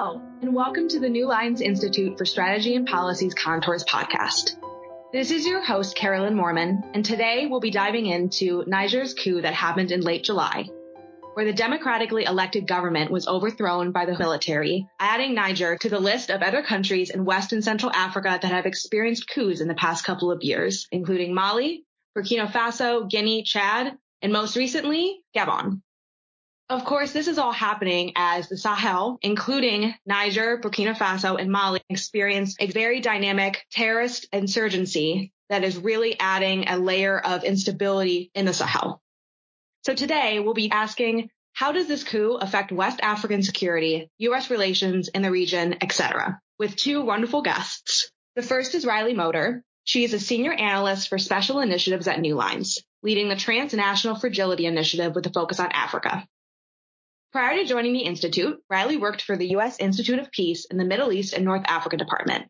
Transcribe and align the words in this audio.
Hello, 0.00 0.22
and 0.42 0.54
welcome 0.54 0.86
to 0.86 1.00
the 1.00 1.08
New 1.08 1.26
Lines 1.26 1.60
Institute 1.60 2.16
for 2.16 2.24
Strategy 2.24 2.76
and 2.76 2.86
Policy's 2.86 3.34
Contours 3.34 3.82
podcast. 3.82 4.54
This 5.12 5.32
is 5.32 5.44
your 5.44 5.60
host, 5.60 5.96
Carolyn 5.96 6.36
Moorman, 6.36 6.88
and 6.94 7.04
today 7.04 7.48
we'll 7.50 7.58
be 7.58 7.72
diving 7.72 8.06
into 8.06 8.62
Niger's 8.68 9.12
coup 9.12 9.42
that 9.42 9.54
happened 9.54 9.90
in 9.90 10.00
late 10.02 10.22
July, 10.22 10.68
where 11.34 11.44
the 11.44 11.52
democratically 11.52 12.22
elected 12.22 12.68
government 12.68 13.10
was 13.10 13.26
overthrown 13.26 13.90
by 13.90 14.06
the 14.06 14.16
military, 14.16 14.86
adding 15.00 15.34
Niger 15.34 15.76
to 15.78 15.88
the 15.88 15.98
list 15.98 16.30
of 16.30 16.42
other 16.42 16.62
countries 16.62 17.10
in 17.10 17.24
West 17.24 17.52
and 17.52 17.64
Central 17.64 17.90
Africa 17.92 18.38
that 18.40 18.52
have 18.52 18.66
experienced 18.66 19.28
coups 19.28 19.60
in 19.60 19.66
the 19.66 19.74
past 19.74 20.04
couple 20.04 20.30
of 20.30 20.44
years, 20.44 20.86
including 20.92 21.34
Mali, 21.34 21.82
Burkina 22.16 22.48
Faso, 22.48 23.10
Guinea, 23.10 23.42
Chad, 23.42 23.98
and 24.22 24.32
most 24.32 24.54
recently, 24.54 25.24
Gabon. 25.36 25.82
Of 26.70 26.84
course, 26.84 27.12
this 27.12 27.28
is 27.28 27.38
all 27.38 27.52
happening 27.52 28.12
as 28.14 28.50
the 28.50 28.58
Sahel, 28.58 29.18
including 29.22 29.94
Niger, 30.04 30.58
Burkina 30.58 30.94
Faso, 30.94 31.40
and 31.40 31.50
Mali, 31.50 31.80
experience 31.88 32.56
a 32.60 32.66
very 32.66 33.00
dynamic 33.00 33.64
terrorist 33.70 34.28
insurgency 34.34 35.32
that 35.48 35.64
is 35.64 35.78
really 35.78 36.20
adding 36.20 36.68
a 36.68 36.76
layer 36.76 37.18
of 37.18 37.44
instability 37.44 38.30
in 38.34 38.44
the 38.44 38.52
Sahel. 38.52 39.00
So 39.86 39.94
today 39.94 40.40
we'll 40.40 40.52
be 40.52 40.70
asking, 40.70 41.30
how 41.54 41.72
does 41.72 41.88
this 41.88 42.04
coup 42.04 42.34
affect 42.34 42.70
West 42.70 43.00
African 43.00 43.42
security, 43.42 44.10
U.S. 44.18 44.50
relations 44.50 45.08
in 45.08 45.22
the 45.22 45.30
region, 45.30 45.76
etc., 45.80 46.38
with 46.58 46.76
two 46.76 47.00
wonderful 47.00 47.40
guests. 47.40 48.10
The 48.36 48.42
first 48.42 48.74
is 48.74 48.84
Riley 48.84 49.14
Moeder. 49.14 49.62
She 49.84 50.04
is 50.04 50.12
a 50.12 50.20
senior 50.20 50.52
analyst 50.52 51.08
for 51.08 51.16
special 51.16 51.60
initiatives 51.60 52.08
at 52.08 52.20
New 52.20 52.34
Lines, 52.34 52.84
leading 53.02 53.30
the 53.30 53.36
Transnational 53.36 54.16
Fragility 54.16 54.66
Initiative 54.66 55.14
with 55.14 55.24
a 55.24 55.30
focus 55.30 55.60
on 55.60 55.72
Africa. 55.72 56.28
Prior 57.30 57.56
to 57.56 57.64
joining 57.66 57.92
the 57.92 58.04
Institute, 58.04 58.62
Riley 58.70 58.96
worked 58.96 59.20
for 59.22 59.36
the 59.36 59.48
U.S. 59.48 59.78
Institute 59.78 60.18
of 60.18 60.32
Peace 60.32 60.64
in 60.64 60.78
the 60.78 60.84
Middle 60.84 61.12
East 61.12 61.34
and 61.34 61.44
North 61.44 61.64
Africa 61.66 61.98
Department. 61.98 62.46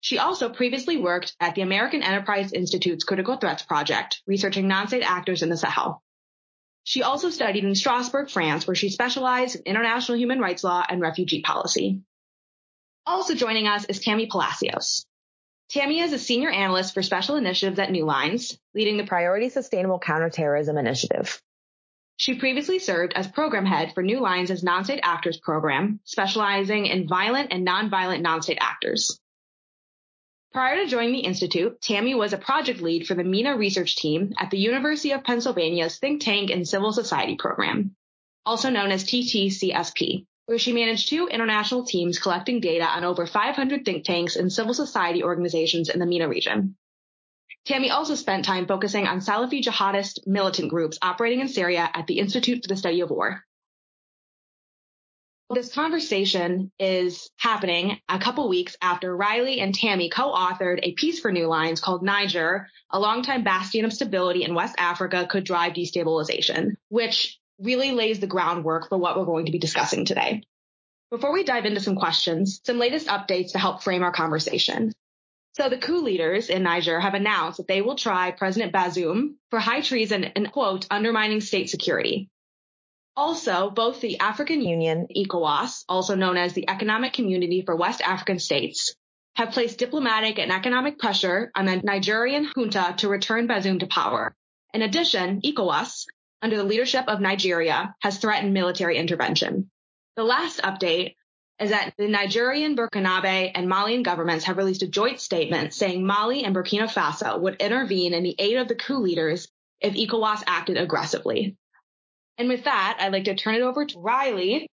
She 0.00 0.18
also 0.18 0.48
previously 0.48 0.96
worked 0.96 1.36
at 1.40 1.54
the 1.54 1.60
American 1.60 2.02
Enterprise 2.02 2.52
Institute's 2.52 3.04
Critical 3.04 3.36
Threats 3.36 3.64
Project, 3.64 4.22
researching 4.26 4.66
non-state 4.66 5.02
actors 5.02 5.42
in 5.42 5.50
the 5.50 5.56
Sahel. 5.56 6.02
She 6.84 7.02
also 7.02 7.28
studied 7.28 7.64
in 7.64 7.74
Strasbourg, 7.74 8.30
France, 8.30 8.66
where 8.66 8.76
she 8.76 8.88
specialized 8.88 9.56
in 9.56 9.62
international 9.64 10.16
human 10.16 10.38
rights 10.38 10.64
law 10.64 10.84
and 10.88 11.00
refugee 11.00 11.42
policy. 11.42 12.00
Also 13.04 13.34
joining 13.34 13.66
us 13.66 13.84
is 13.84 14.00
Tammy 14.00 14.26
Palacios. 14.26 15.04
Tammy 15.68 16.00
is 16.00 16.12
a 16.12 16.18
senior 16.18 16.50
analyst 16.50 16.94
for 16.94 17.02
special 17.02 17.36
initiatives 17.36 17.78
at 17.78 17.90
New 17.90 18.04
Lines, 18.04 18.56
leading 18.74 18.96
the 18.96 19.06
Priority 19.06 19.48
Sustainable 19.48 19.98
Counterterrorism 19.98 20.78
Initiative. 20.78 21.42
She 22.18 22.38
previously 22.38 22.78
served 22.78 23.12
as 23.12 23.28
program 23.28 23.66
head 23.66 23.92
for 23.92 24.02
New 24.02 24.20
Lines' 24.20 24.62
Non-State 24.62 25.00
Actors 25.02 25.38
program, 25.38 26.00
specializing 26.04 26.86
in 26.86 27.06
violent 27.06 27.52
and 27.52 27.66
nonviolent 27.66 28.22
non-state 28.22 28.58
actors. 28.58 29.20
Prior 30.52 30.76
to 30.76 30.90
joining 30.90 31.12
the 31.12 31.20
Institute, 31.20 31.78
Tammy 31.82 32.14
was 32.14 32.32
a 32.32 32.38
project 32.38 32.80
lead 32.80 33.06
for 33.06 33.14
the 33.14 33.22
MENA 33.22 33.58
research 33.58 33.96
team 33.96 34.32
at 34.38 34.50
the 34.50 34.58
University 34.58 35.12
of 35.12 35.24
Pennsylvania's 35.24 35.98
Think 35.98 36.22
Tank 36.22 36.50
and 36.50 36.66
Civil 36.66 36.94
Society 36.94 37.36
program, 37.36 37.94
also 38.46 38.70
known 38.70 38.90
as 38.90 39.04
TTCSP, 39.04 40.24
where 40.46 40.58
she 40.58 40.72
managed 40.72 41.10
two 41.10 41.28
international 41.28 41.84
teams 41.84 42.18
collecting 42.18 42.60
data 42.60 42.86
on 42.86 43.04
over 43.04 43.26
500 43.26 43.84
think 43.84 44.06
tanks 44.06 44.36
and 44.36 44.50
civil 44.50 44.72
society 44.72 45.22
organizations 45.22 45.90
in 45.90 46.00
the 46.00 46.06
MENA 46.06 46.28
region. 46.28 46.76
Tammy 47.64 47.90
also 47.90 48.14
spent 48.14 48.44
time 48.44 48.66
focusing 48.66 49.06
on 49.06 49.20
Salafi 49.20 49.62
jihadist 49.62 50.26
militant 50.26 50.70
groups 50.70 50.98
operating 51.02 51.40
in 51.40 51.48
Syria 51.48 51.88
at 51.92 52.06
the 52.06 52.18
Institute 52.18 52.62
for 52.62 52.68
the 52.68 52.76
Study 52.76 53.00
of 53.00 53.10
War. 53.10 53.44
This 55.48 55.72
conversation 55.72 56.72
is 56.78 57.30
happening 57.38 58.00
a 58.08 58.18
couple 58.18 58.48
weeks 58.48 58.76
after 58.82 59.16
Riley 59.16 59.60
and 59.60 59.72
Tammy 59.72 60.10
co-authored 60.10 60.80
a 60.82 60.92
piece 60.92 61.20
for 61.20 61.30
New 61.30 61.46
Lines 61.46 61.80
called 61.80 62.02
Niger, 62.02 62.68
a 62.90 62.98
longtime 62.98 63.44
bastion 63.44 63.84
of 63.84 63.92
stability 63.92 64.42
in 64.42 64.54
West 64.56 64.74
Africa 64.76 65.26
could 65.30 65.44
drive 65.44 65.74
destabilization, 65.74 66.74
which 66.88 67.38
really 67.60 67.92
lays 67.92 68.18
the 68.18 68.26
groundwork 68.26 68.88
for 68.88 68.98
what 68.98 69.16
we're 69.16 69.24
going 69.24 69.46
to 69.46 69.52
be 69.52 69.60
discussing 69.60 70.04
today. 70.04 70.42
Before 71.10 71.32
we 71.32 71.44
dive 71.44 71.64
into 71.64 71.80
some 71.80 71.94
questions, 71.94 72.60
some 72.64 72.78
latest 72.78 73.06
updates 73.06 73.52
to 73.52 73.58
help 73.58 73.84
frame 73.84 74.02
our 74.02 74.10
conversation. 74.10 74.92
So 75.58 75.70
the 75.70 75.78
coup 75.78 76.02
leaders 76.02 76.50
in 76.50 76.64
Niger 76.64 77.00
have 77.00 77.14
announced 77.14 77.56
that 77.56 77.66
they 77.66 77.80
will 77.80 77.96
try 77.96 78.30
President 78.30 78.74
Bazoum 78.74 79.36
for 79.48 79.58
high 79.58 79.80
treason 79.80 80.24
and 80.24 80.52
quote, 80.52 80.86
undermining 80.90 81.40
state 81.40 81.70
security. 81.70 82.28
Also, 83.16 83.70
both 83.70 84.02
the 84.02 84.18
African 84.18 84.60
Union, 84.60 85.06
ECOWAS, 85.16 85.84
also 85.88 86.14
known 86.14 86.36
as 86.36 86.52
the 86.52 86.68
Economic 86.68 87.14
Community 87.14 87.62
for 87.64 87.74
West 87.74 88.02
African 88.02 88.38
States, 88.38 88.94
have 89.36 89.52
placed 89.52 89.78
diplomatic 89.78 90.38
and 90.38 90.52
economic 90.52 90.98
pressure 90.98 91.50
on 91.54 91.64
the 91.64 91.76
Nigerian 91.76 92.50
junta 92.54 92.94
to 92.98 93.08
return 93.08 93.48
Bazoum 93.48 93.80
to 93.80 93.86
power. 93.86 94.34
In 94.74 94.82
addition, 94.82 95.40
ECOWAS, 95.40 96.04
under 96.42 96.58
the 96.58 96.64
leadership 96.64 97.06
of 97.08 97.22
Nigeria, 97.22 97.94
has 98.02 98.18
threatened 98.18 98.52
military 98.52 98.98
intervention. 98.98 99.70
The 100.16 100.24
last 100.24 100.60
update 100.60 101.14
is 101.58 101.70
that 101.70 101.94
the 101.96 102.08
Nigerian, 102.08 102.76
Burkinabe, 102.76 103.50
and 103.54 103.68
Malian 103.68 104.02
governments 104.02 104.44
have 104.44 104.58
released 104.58 104.82
a 104.82 104.88
joint 104.88 105.20
statement 105.20 105.72
saying 105.72 106.06
Mali 106.06 106.44
and 106.44 106.54
Burkina 106.54 106.86
Faso 106.92 107.40
would 107.40 107.56
intervene 107.56 108.12
in 108.12 108.22
the 108.22 108.36
aid 108.38 108.56
of 108.56 108.68
the 108.68 108.74
coup 108.74 108.98
leaders 108.98 109.48
if 109.80 109.94
ECOWAS 109.94 110.42
acted 110.46 110.76
aggressively. 110.76 111.56
And 112.38 112.48
with 112.48 112.64
that, 112.64 112.98
I'd 113.00 113.12
like 113.12 113.24
to 113.24 113.34
turn 113.34 113.54
it 113.54 113.62
over 113.62 113.86
to 113.86 113.98
Riley. 113.98 114.68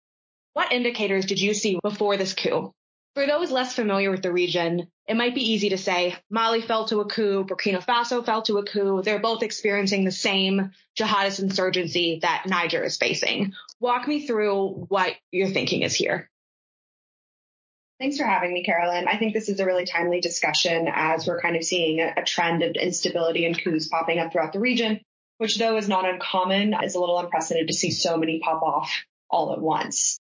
What 0.55 0.73
indicators 0.73 1.27
did 1.27 1.41
you 1.41 1.55
see 1.55 1.79
before 1.83 2.17
this 2.17 2.35
coup? 2.35 2.73
For 3.15 3.27
those 3.27 3.51
less 3.51 3.75
familiar 3.75 4.11
with 4.11 4.23
the 4.23 4.33
region, 4.33 4.89
it 5.07 5.17
might 5.17 5.35
be 5.35 5.53
easy 5.53 5.69
to 5.71 5.79
say 5.79 6.17
Mali 6.31 6.63
fell 6.63 6.87
to 6.87 7.01
a 7.01 7.05
coup, 7.05 7.45
Burkina 7.45 7.85
Faso 7.85 8.25
fell 8.25 8.43
to 8.43 8.59
a 8.59 8.65
coup. 8.65 9.03
They're 9.03 9.21
both 9.21 9.43
experiencing 9.43 10.05
the 10.05 10.11
same 10.11 10.71
jihadist 10.99 11.41
insurgency 11.41 12.21
that 12.23 12.45
Niger 12.47 12.83
is 12.83 12.97
facing. 12.97 13.53
Walk 13.81 14.09
me 14.09 14.27
through 14.27 14.87
what 14.89 15.15
your 15.31 15.49
thinking 15.49 15.83
is 15.83 15.95
here. 15.95 16.31
Thanks 18.03 18.17
for 18.17 18.25
having 18.25 18.53
me, 18.53 18.65
Carolyn. 18.65 19.07
I 19.07 19.17
think 19.17 19.33
this 19.33 19.49
is 19.49 19.61
a 19.61 19.65
really 19.65 19.85
timely 19.85 20.21
discussion 20.21 20.89
as 20.93 21.25
we're 21.25 21.41
kind 21.41 21.55
of 21.55 21.63
seeing 21.63 22.01
a, 22.01 22.15
a 22.17 22.25
trend 22.25 22.65
of 22.65 22.75
instability 22.75 23.47
and 23.47 23.57
coups 23.57 23.87
popping 23.87 24.19
up 24.19 24.33
throughout 24.33 24.53
the 24.53 24.59
region, 24.59 25.01
which 25.39 25.57
though 25.57 25.77
is 25.77 25.89
not 25.89 26.05
uncommon, 26.05 26.75
is 26.83 26.97
a 26.97 26.99
little 26.99 27.21
unprecedented 27.21 27.69
to 27.69 27.75
see 27.75 27.93
so 27.93 28.17
many 28.17 28.41
pop 28.41 28.61
off 28.61 28.93
all 29.31 29.53
at 29.53 29.61
once. 29.61 30.19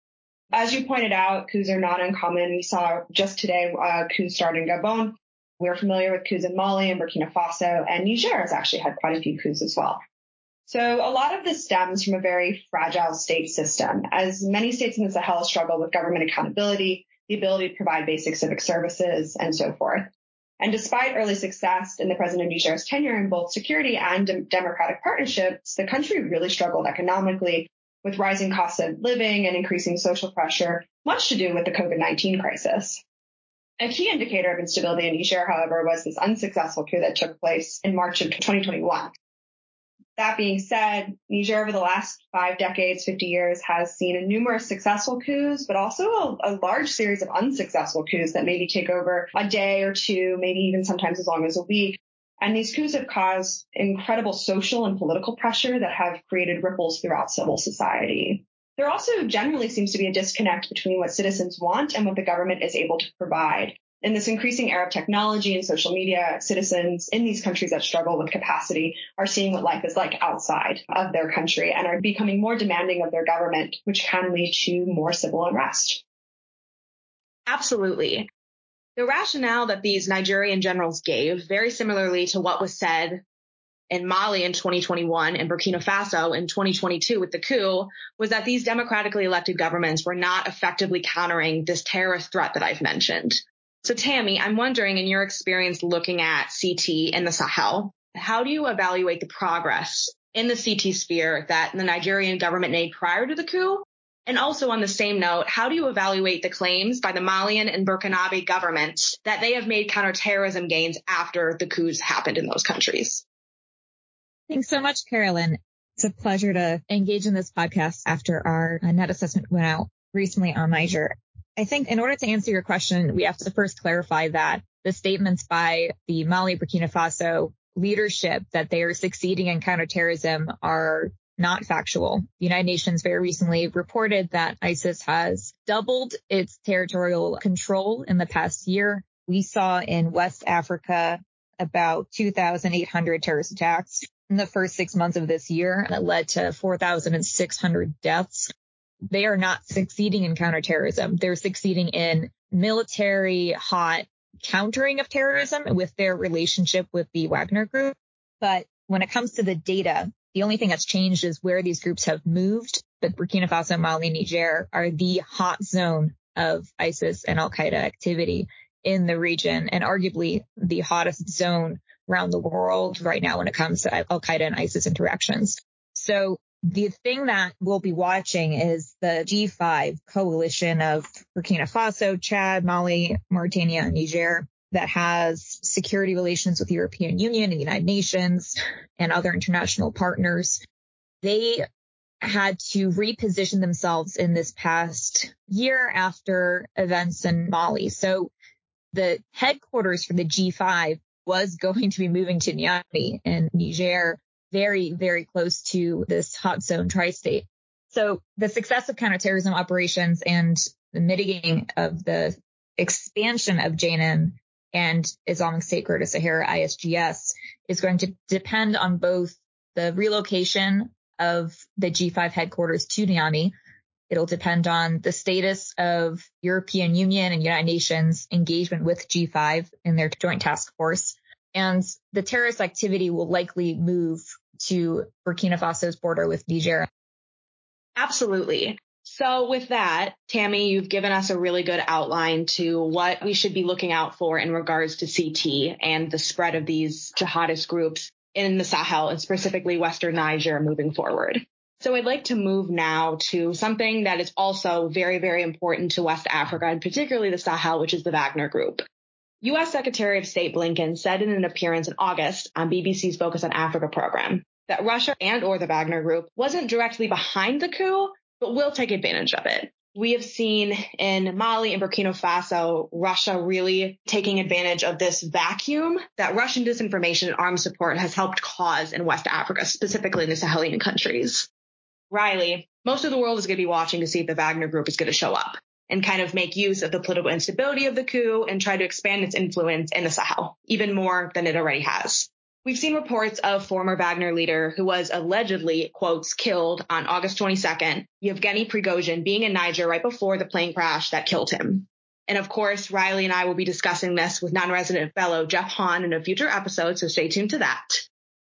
As 0.52 0.72
you 0.72 0.84
pointed 0.84 1.10
out, 1.10 1.48
coups 1.48 1.68
are 1.70 1.80
not 1.80 2.00
uncommon. 2.00 2.54
We 2.54 2.62
saw 2.62 3.00
just 3.10 3.40
today 3.40 3.74
uh, 3.76 4.04
coups 4.16 4.36
start 4.36 4.56
in 4.56 4.68
Gabon. 4.68 5.14
We're 5.58 5.74
familiar 5.74 6.12
with 6.12 6.28
coups 6.28 6.44
in 6.44 6.54
Mali 6.54 6.88
and 6.88 7.00
Burkina 7.00 7.32
Faso, 7.32 7.84
and 7.88 8.04
Niger 8.04 8.40
has 8.42 8.52
actually 8.52 8.82
had 8.82 8.94
quite 8.94 9.18
a 9.18 9.20
few 9.20 9.40
coups 9.40 9.60
as 9.60 9.74
well. 9.76 10.00
So 10.66 10.80
a 11.04 11.10
lot 11.10 11.36
of 11.36 11.44
this 11.44 11.64
stems 11.64 12.04
from 12.04 12.14
a 12.14 12.20
very 12.20 12.64
fragile 12.70 13.14
state 13.14 13.48
system, 13.48 14.02
as 14.12 14.40
many 14.40 14.70
states 14.70 14.98
in 14.98 15.04
the 15.04 15.10
Sahel 15.10 15.42
struggle 15.42 15.80
with 15.80 15.90
government 15.90 16.30
accountability, 16.30 17.06
the 17.32 17.38
ability 17.38 17.70
to 17.70 17.74
provide 17.76 18.04
basic 18.04 18.36
civic 18.36 18.60
services, 18.60 19.36
and 19.36 19.54
so 19.54 19.72
forth. 19.72 20.02
And 20.60 20.70
despite 20.70 21.16
early 21.16 21.34
success 21.34 21.98
in 21.98 22.08
the 22.08 22.14
president 22.14 22.50
Niger's 22.50 22.84
tenure 22.84 23.18
in 23.18 23.30
both 23.30 23.52
security 23.52 23.96
and 23.96 24.26
de- 24.26 24.42
democratic 24.42 25.02
partnerships, 25.02 25.74
the 25.74 25.86
country 25.86 26.22
really 26.22 26.50
struggled 26.50 26.86
economically 26.86 27.68
with 28.04 28.18
rising 28.18 28.52
costs 28.52 28.80
of 28.80 29.00
living 29.00 29.46
and 29.46 29.56
increasing 29.56 29.96
social 29.96 30.30
pressure, 30.30 30.84
much 31.06 31.30
to 31.30 31.36
do 31.36 31.54
with 31.54 31.64
the 31.64 31.72
COVID-19 31.72 32.40
crisis. 32.40 33.02
A 33.80 33.88
key 33.88 34.10
indicator 34.10 34.52
of 34.52 34.60
instability 34.60 35.08
in 35.08 35.16
Niger, 35.16 35.46
however, 35.46 35.84
was 35.86 36.04
this 36.04 36.18
unsuccessful 36.18 36.84
coup 36.84 37.00
that 37.00 37.16
took 37.16 37.40
place 37.40 37.80
in 37.82 37.96
March 37.96 38.20
of 38.20 38.30
2021. 38.30 39.10
That 40.18 40.36
being 40.36 40.58
said, 40.58 41.16
Niger 41.30 41.62
over 41.62 41.72
the 41.72 41.80
last 41.80 42.22
five 42.32 42.58
decades, 42.58 43.04
50 43.04 43.26
years 43.26 43.62
has 43.62 43.96
seen 43.96 44.16
a 44.16 44.26
numerous 44.26 44.66
successful 44.66 45.20
coups, 45.20 45.64
but 45.64 45.76
also 45.76 46.04
a, 46.04 46.36
a, 46.44 46.58
large 46.62 46.90
series 46.90 47.22
of 47.22 47.30
unsuccessful 47.30 48.04
coups 48.04 48.34
that 48.34 48.44
maybe 48.44 48.66
take 48.66 48.90
over 48.90 49.28
a 49.34 49.48
day 49.48 49.82
or 49.82 49.94
two, 49.94 50.36
maybe 50.38 50.60
even 50.60 50.84
sometimes 50.84 51.18
as 51.18 51.26
long 51.26 51.46
as 51.46 51.56
a 51.56 51.62
week. 51.62 51.98
And 52.42 52.54
these 52.54 52.74
coups 52.74 52.94
have 52.94 53.06
caused 53.06 53.66
incredible 53.72 54.34
social 54.34 54.84
and 54.84 54.98
political 54.98 55.36
pressure 55.36 55.78
that 55.78 55.92
have 55.92 56.20
created 56.28 56.62
ripples 56.62 57.00
throughout 57.00 57.30
civil 57.30 57.56
society. 57.56 58.44
There 58.76 58.90
also 58.90 59.26
generally 59.26 59.68
seems 59.68 59.92
to 59.92 59.98
be 59.98 60.08
a 60.08 60.12
disconnect 60.12 60.68
between 60.68 60.98
what 60.98 61.12
citizens 61.12 61.58
want 61.60 61.94
and 61.94 62.04
what 62.04 62.16
the 62.16 62.24
government 62.24 62.62
is 62.62 62.74
able 62.74 62.98
to 62.98 63.12
provide 63.18 63.74
in 64.02 64.14
this 64.14 64.28
increasing 64.28 64.70
era 64.72 64.86
of 64.86 64.92
technology 64.92 65.54
and 65.54 65.64
social 65.64 65.92
media, 65.92 66.38
citizens 66.40 67.08
in 67.12 67.24
these 67.24 67.42
countries 67.42 67.70
that 67.70 67.82
struggle 67.82 68.18
with 68.18 68.32
capacity 68.32 68.96
are 69.16 69.26
seeing 69.26 69.52
what 69.52 69.62
life 69.62 69.84
is 69.84 69.96
like 69.96 70.18
outside 70.20 70.80
of 70.88 71.12
their 71.12 71.30
country 71.30 71.72
and 71.72 71.86
are 71.86 72.00
becoming 72.00 72.40
more 72.40 72.56
demanding 72.56 73.02
of 73.02 73.12
their 73.12 73.24
government, 73.24 73.76
which 73.84 74.02
can 74.02 74.32
lead 74.32 74.52
to 74.64 74.84
more 74.86 75.12
civil 75.12 75.46
unrest. 75.46 76.04
Absolutely. 77.46 78.28
The 78.96 79.06
rationale 79.06 79.66
that 79.66 79.82
these 79.82 80.08
Nigerian 80.08 80.60
generals 80.60 81.00
gave, 81.00 81.46
very 81.46 81.70
similarly 81.70 82.26
to 82.28 82.40
what 82.40 82.60
was 82.60 82.78
said 82.78 83.24
in 83.88 84.06
Mali 84.06 84.42
in 84.42 84.52
2021 84.52 85.36
and 85.36 85.50
Burkina 85.50 85.82
Faso 85.82 86.36
in 86.36 86.46
2022 86.46 87.20
with 87.20 87.30
the 87.30 87.38
coup 87.38 87.88
was 88.18 88.30
that 88.30 88.44
these 88.44 88.64
democratically 88.64 89.24
elected 89.24 89.58
governments 89.58 90.04
were 90.04 90.14
not 90.14 90.48
effectively 90.48 91.02
countering 91.02 91.64
this 91.64 91.82
terrorist 91.82 92.32
threat 92.32 92.54
that 92.54 92.62
I've 92.62 92.80
mentioned. 92.80 93.34
So 93.84 93.94
Tammy, 93.94 94.40
I'm 94.40 94.56
wondering 94.56 94.96
in 94.96 95.06
your 95.06 95.22
experience 95.22 95.82
looking 95.82 96.20
at 96.20 96.52
CT 96.60 96.88
in 97.12 97.24
the 97.24 97.32
Sahel, 97.32 97.92
how 98.14 98.44
do 98.44 98.50
you 98.50 98.68
evaluate 98.68 99.20
the 99.20 99.26
progress 99.26 100.08
in 100.34 100.46
the 100.46 100.56
CT 100.56 100.94
sphere 100.94 101.46
that 101.48 101.72
the 101.74 101.82
Nigerian 101.82 102.38
government 102.38 102.72
made 102.72 102.92
prior 102.92 103.26
to 103.26 103.34
the 103.34 103.44
coup? 103.44 103.82
And 104.24 104.38
also 104.38 104.70
on 104.70 104.80
the 104.80 104.86
same 104.86 105.18
note, 105.18 105.48
how 105.48 105.68
do 105.68 105.74
you 105.74 105.88
evaluate 105.88 106.42
the 106.42 106.48
claims 106.48 107.00
by 107.00 107.10
the 107.10 107.20
Malian 107.20 107.68
and 107.68 107.84
Burkinabe 107.84 108.46
governments 108.46 109.16
that 109.24 109.40
they 109.40 109.54
have 109.54 109.66
made 109.66 109.90
counterterrorism 109.90 110.68
gains 110.68 110.96
after 111.08 111.56
the 111.58 111.66
coups 111.66 112.00
happened 112.00 112.38
in 112.38 112.46
those 112.46 112.62
countries? 112.62 113.26
Thanks 114.48 114.68
so 114.68 114.80
much, 114.80 115.06
Carolyn. 115.10 115.58
It's 115.96 116.04
a 116.04 116.10
pleasure 116.10 116.52
to 116.52 116.80
engage 116.88 117.26
in 117.26 117.34
this 117.34 117.50
podcast 117.50 118.02
after 118.06 118.46
our 118.46 118.78
net 118.82 119.10
assessment 119.10 119.50
went 119.50 119.66
out 119.66 119.88
recently 120.14 120.54
on 120.54 120.70
Niger. 120.70 121.16
I 121.56 121.64
think 121.64 121.88
in 121.88 122.00
order 122.00 122.16
to 122.16 122.26
answer 122.26 122.50
your 122.50 122.62
question, 122.62 123.14
we 123.14 123.24
have 123.24 123.36
to 123.38 123.50
first 123.50 123.80
clarify 123.80 124.28
that 124.28 124.62
the 124.84 124.92
statements 124.92 125.44
by 125.44 125.90
the 126.08 126.24
Mali 126.24 126.56
Burkina 126.56 126.90
Faso 126.90 127.52
leadership 127.76 128.44
that 128.52 128.70
they 128.70 128.82
are 128.82 128.94
succeeding 128.94 129.46
in 129.46 129.60
counterterrorism 129.60 130.50
are 130.62 131.12
not 131.38 131.64
factual. 131.64 132.20
The 132.40 132.46
United 132.46 132.66
Nations 132.66 133.02
very 133.02 133.20
recently 133.20 133.68
reported 133.68 134.30
that 134.30 134.56
ISIS 134.62 135.02
has 135.02 135.52
doubled 135.66 136.14
its 136.28 136.58
territorial 136.64 137.38
control 137.38 138.02
in 138.02 138.18
the 138.18 138.26
past 138.26 138.66
year. 138.66 139.04
We 139.26 139.42
saw 139.42 139.80
in 139.80 140.12
West 140.12 140.44
Africa 140.46 141.20
about 141.58 142.10
2,800 142.12 143.22
terrorist 143.22 143.52
attacks 143.52 144.02
in 144.30 144.36
the 144.36 144.46
first 144.46 144.74
six 144.74 144.94
months 144.94 145.16
of 145.16 145.26
this 145.26 145.50
year 145.50 145.86
that 145.88 146.02
led 146.02 146.28
to 146.28 146.52
4,600 146.52 148.00
deaths. 148.00 148.50
They 149.10 149.26
are 149.26 149.36
not 149.36 149.66
succeeding 149.66 150.24
in 150.24 150.36
counterterrorism. 150.36 151.16
They're 151.16 151.36
succeeding 151.36 151.88
in 151.88 152.30
military 152.50 153.52
hot 153.52 154.06
countering 154.42 155.00
of 155.00 155.08
terrorism 155.08 155.74
with 155.74 155.94
their 155.96 156.16
relationship 156.16 156.86
with 156.92 157.08
the 157.12 157.26
Wagner 157.26 157.66
group. 157.66 157.94
But 158.40 158.66
when 158.86 159.02
it 159.02 159.10
comes 159.10 159.32
to 159.32 159.42
the 159.42 159.54
data, 159.54 160.12
the 160.34 160.42
only 160.42 160.56
thing 160.56 160.68
that's 160.68 160.84
changed 160.84 161.24
is 161.24 161.42
where 161.42 161.62
these 161.62 161.80
groups 161.80 162.04
have 162.06 162.24
moved. 162.24 162.82
But 163.00 163.16
Burkina 163.16 163.48
Faso, 163.48 163.78
Mali, 163.78 164.10
Niger 164.10 164.68
are 164.72 164.90
the 164.90 165.22
hot 165.28 165.62
zone 165.62 166.14
of 166.36 166.66
ISIS 166.78 167.24
and 167.24 167.38
Al 167.38 167.50
Qaeda 167.50 167.74
activity 167.74 168.48
in 168.84 169.06
the 169.06 169.18
region 169.18 169.68
and 169.68 169.84
arguably 169.84 170.44
the 170.56 170.80
hottest 170.80 171.28
zone 171.28 171.80
around 172.08 172.30
the 172.30 172.38
world 172.38 173.00
right 173.00 173.22
now 173.22 173.38
when 173.38 173.48
it 173.48 173.54
comes 173.54 173.82
to 173.82 173.94
Al 173.94 174.20
Qaeda 174.20 174.46
and 174.46 174.56
ISIS 174.56 174.86
interactions. 174.86 175.58
So 175.94 176.38
the 176.62 176.90
thing 177.02 177.26
that 177.26 177.54
we'll 177.60 177.80
be 177.80 177.92
watching 177.92 178.52
is 178.52 178.94
the 179.00 179.24
G5 179.26 179.98
coalition 180.06 180.80
of 180.80 181.06
Burkina 181.36 181.70
Faso, 181.70 182.20
Chad, 182.20 182.64
Mali, 182.64 183.16
Mauritania, 183.30 183.82
and 183.82 183.94
Niger 183.94 184.46
that 184.70 184.88
has 184.88 185.58
security 185.62 186.14
relations 186.14 186.60
with 186.60 186.68
the 186.68 186.76
European 186.76 187.18
Union 187.18 187.44
and 187.44 187.52
the 187.52 187.64
United 187.64 187.84
Nations 187.84 188.56
and 188.98 189.12
other 189.12 189.32
international 189.32 189.92
partners. 189.92 190.64
They 191.22 191.66
had 192.20 192.60
to 192.70 192.90
reposition 192.90 193.60
themselves 193.60 194.16
in 194.16 194.32
this 194.32 194.52
past 194.56 195.34
year 195.48 195.90
after 195.92 196.66
events 196.76 197.24
in 197.24 197.50
Mali. 197.50 197.88
So 197.88 198.30
the 198.92 199.18
headquarters 199.32 200.04
for 200.04 200.12
the 200.12 200.24
G5 200.24 201.00
was 201.26 201.56
going 201.60 201.90
to 201.90 201.98
be 201.98 202.08
moving 202.08 202.38
to 202.40 202.52
Niamey 202.52 203.20
in 203.24 203.50
Niger, 203.52 204.20
very, 204.52 204.92
very 204.92 205.24
close 205.24 205.62
to 205.62 206.04
this 206.08 206.36
hot 206.36 206.62
zone 206.62 206.88
tri-state. 206.88 207.46
So 207.90 208.22
the 208.36 208.48
success 208.48 208.88
of 208.88 208.96
counterterrorism 208.96 209.52
operations 209.52 210.22
and 210.22 210.56
the 210.92 211.00
mitigating 211.00 211.68
of 211.76 212.04
the 212.04 212.36
expansion 212.78 213.58
of 213.58 213.72
JNIM 213.72 214.32
and 214.72 215.06
Islamic 215.26 215.62
State 215.62 215.84
Greater 215.84 216.06
Sahara 216.06 216.46
ISGS 216.46 217.34
is 217.68 217.80
going 217.80 217.98
to 217.98 218.14
depend 218.28 218.76
on 218.76 218.98
both 218.98 219.34
the 219.74 219.92
relocation 219.92 220.90
of 221.18 221.56
the 221.76 221.90
G5 221.90 222.30
headquarters 222.30 222.86
to 222.86 223.06
Niamey. 223.06 223.52
It'll 224.10 224.26
depend 224.26 224.66
on 224.66 225.00
the 225.00 225.12
status 225.12 225.74
of 225.78 226.22
European 226.42 226.94
Union 226.94 227.32
and 227.32 227.42
United 227.42 227.66
Nations 227.66 228.26
engagement 228.30 228.84
with 228.84 229.08
G5 229.08 229.70
in 229.84 229.96
their 229.96 230.08
joint 230.08 230.42
task 230.42 230.74
force. 230.76 231.16
And 231.54 231.82
the 232.12 232.22
terrorist 232.22 232.60
activity 232.60 233.10
will 233.10 233.28
likely 233.28 233.74
move 233.74 234.22
to 234.66 235.04
Burkina 235.26 235.58
Faso's 235.58 235.96
border 235.96 236.28
with 236.28 236.44
Niger. 236.48 236.86
Absolutely. 237.96 238.78
So 239.04 239.48
with 239.50 239.68
that, 239.68 240.14
Tammy, 240.28 240.70
you've 240.70 240.88
given 240.88 241.12
us 241.12 241.30
a 241.30 241.38
really 241.38 241.64
good 241.64 241.82
outline 241.86 242.46
to 242.46 242.80
what 242.80 243.22
we 243.22 243.34
should 243.34 243.52
be 243.52 243.64
looking 243.64 243.92
out 243.92 244.16
for 244.16 244.38
in 244.38 244.52
regards 244.52 244.96
to 244.96 245.06
CT 245.06 245.76
and 245.80 246.10
the 246.10 246.18
spread 246.18 246.54
of 246.54 246.66
these 246.66 247.12
jihadist 247.18 247.68
groups 247.68 248.10
in 248.34 248.58
the 248.58 248.64
Sahel 248.64 249.08
and 249.08 249.20
specifically 249.20 249.76
Western 249.76 250.14
Niger 250.14 250.60
moving 250.60 250.94
forward. 250.94 251.44
So 251.80 251.96
I'd 251.96 252.04
like 252.04 252.24
to 252.24 252.36
move 252.36 252.70
now 252.70 253.18
to 253.30 253.54
something 253.54 254.04
that 254.04 254.20
is 254.20 254.32
also 254.36 254.88
very, 254.88 255.18
very 255.18 255.42
important 255.42 255.92
to 255.92 256.04
West 256.04 256.28
Africa 256.30 256.66
and 256.66 256.80
particularly 256.80 257.30
the 257.30 257.38
Sahel, 257.38 257.80
which 257.80 257.92
is 257.92 258.04
the 258.04 258.12
Wagner 258.12 258.48
Group. 258.48 258.82
U.S. 259.44 259.72
Secretary 259.72 260.18
of 260.18 260.26
State 260.26 260.54
Blinken 260.54 260.96
said 260.96 261.20
in 261.20 261.32
an 261.32 261.44
appearance 261.44 261.88
in 261.88 261.94
August 261.98 262.52
on 262.54 262.70
BBC's 262.70 263.16
Focus 263.16 263.42
on 263.42 263.50
Africa 263.50 263.88
program 263.88 264.44
that 264.68 264.84
Russia 264.84 265.16
and 265.20 265.42
or 265.42 265.58
the 265.58 265.66
Wagner 265.66 266.00
Group 266.00 266.28
wasn't 266.36 266.70
directly 266.70 267.08
behind 267.08 267.60
the 267.60 267.68
coup, 267.68 268.08
but 268.38 268.54
will 268.54 268.70
take 268.70 268.92
advantage 268.92 269.34
of 269.34 269.44
it. 269.46 269.72
We 269.96 270.12
have 270.12 270.24
seen 270.24 270.78
in 270.96 271.36
Mali 271.36 271.74
and 271.74 271.82
Burkina 271.82 272.18
Faso, 272.18 272.88
Russia 272.92 273.42
really 273.42 273.98
taking 274.06 274.38
advantage 274.38 274.84
of 274.84 275.00
this 275.00 275.22
vacuum 275.22 275.98
that 276.18 276.36
Russian 276.36 276.64
disinformation 276.64 277.26
and 277.26 277.36
arms 277.36 277.64
support 277.64 277.98
has 277.98 278.14
helped 278.14 278.40
cause 278.42 278.92
in 278.92 279.04
West 279.04 279.26
Africa, 279.26 279.64
specifically 279.64 280.22
in 280.22 280.30
the 280.30 280.36
Sahelian 280.36 280.80
countries. 280.80 281.48
Riley, 282.12 282.68
most 282.84 283.04
of 283.04 283.10
the 283.10 283.18
world 283.18 283.40
is 283.40 283.48
going 283.48 283.56
to 283.56 283.62
be 283.62 283.66
watching 283.66 284.00
to 284.00 284.06
see 284.06 284.20
if 284.20 284.28
the 284.28 284.36
Wagner 284.36 284.68
group 284.68 284.86
is 284.86 284.96
going 284.96 285.08
to 285.08 285.12
show 285.12 285.32
up 285.32 285.56
and 285.92 286.02
kind 286.02 286.22
of 286.22 286.32
make 286.32 286.56
use 286.56 286.82
of 286.82 286.90
the 286.90 287.00
political 287.00 287.30
instability 287.30 287.84
of 287.84 287.94
the 287.94 288.02
coup 288.02 288.46
and 288.48 288.60
try 288.60 288.76
to 288.76 288.84
expand 288.84 289.22
its 289.22 289.34
influence 289.34 289.92
in 289.92 290.04
the 290.04 290.10
Sahel, 290.10 290.56
even 290.64 290.94
more 290.94 291.30
than 291.34 291.46
it 291.46 291.54
already 291.54 291.80
has. 291.80 292.30
We've 292.64 292.78
seen 292.78 292.94
reports 292.94 293.40
of 293.40 293.66
former 293.66 293.96
Wagner 293.96 294.32
leader 294.32 294.72
who 294.74 294.86
was 294.86 295.10
allegedly, 295.12 295.90
quotes, 295.92 296.32
killed 296.32 296.86
on 296.88 297.06
August 297.06 297.38
22nd, 297.38 298.06
Yevgeny 298.20 298.66
Prigozhin 298.66 299.22
being 299.22 299.42
in 299.42 299.52
Niger 299.52 299.86
right 299.86 300.02
before 300.02 300.38
the 300.38 300.46
plane 300.46 300.72
crash 300.72 301.10
that 301.10 301.26
killed 301.26 301.50
him. 301.50 301.86
And 302.26 302.38
of 302.38 302.48
course, 302.48 302.90
Riley 302.90 303.24
and 303.24 303.34
I 303.34 303.44
will 303.44 303.54
be 303.54 303.64
discussing 303.64 304.14
this 304.14 304.40
with 304.40 304.52
non-resident 304.52 305.12
fellow 305.14 305.44
Jeff 305.44 305.68
Hawn 305.72 306.04
in 306.04 306.14
a 306.14 306.22
future 306.22 306.48
episode, 306.48 306.98
so 306.98 307.08
stay 307.08 307.28
tuned 307.28 307.50
to 307.50 307.58
that. 307.58 307.84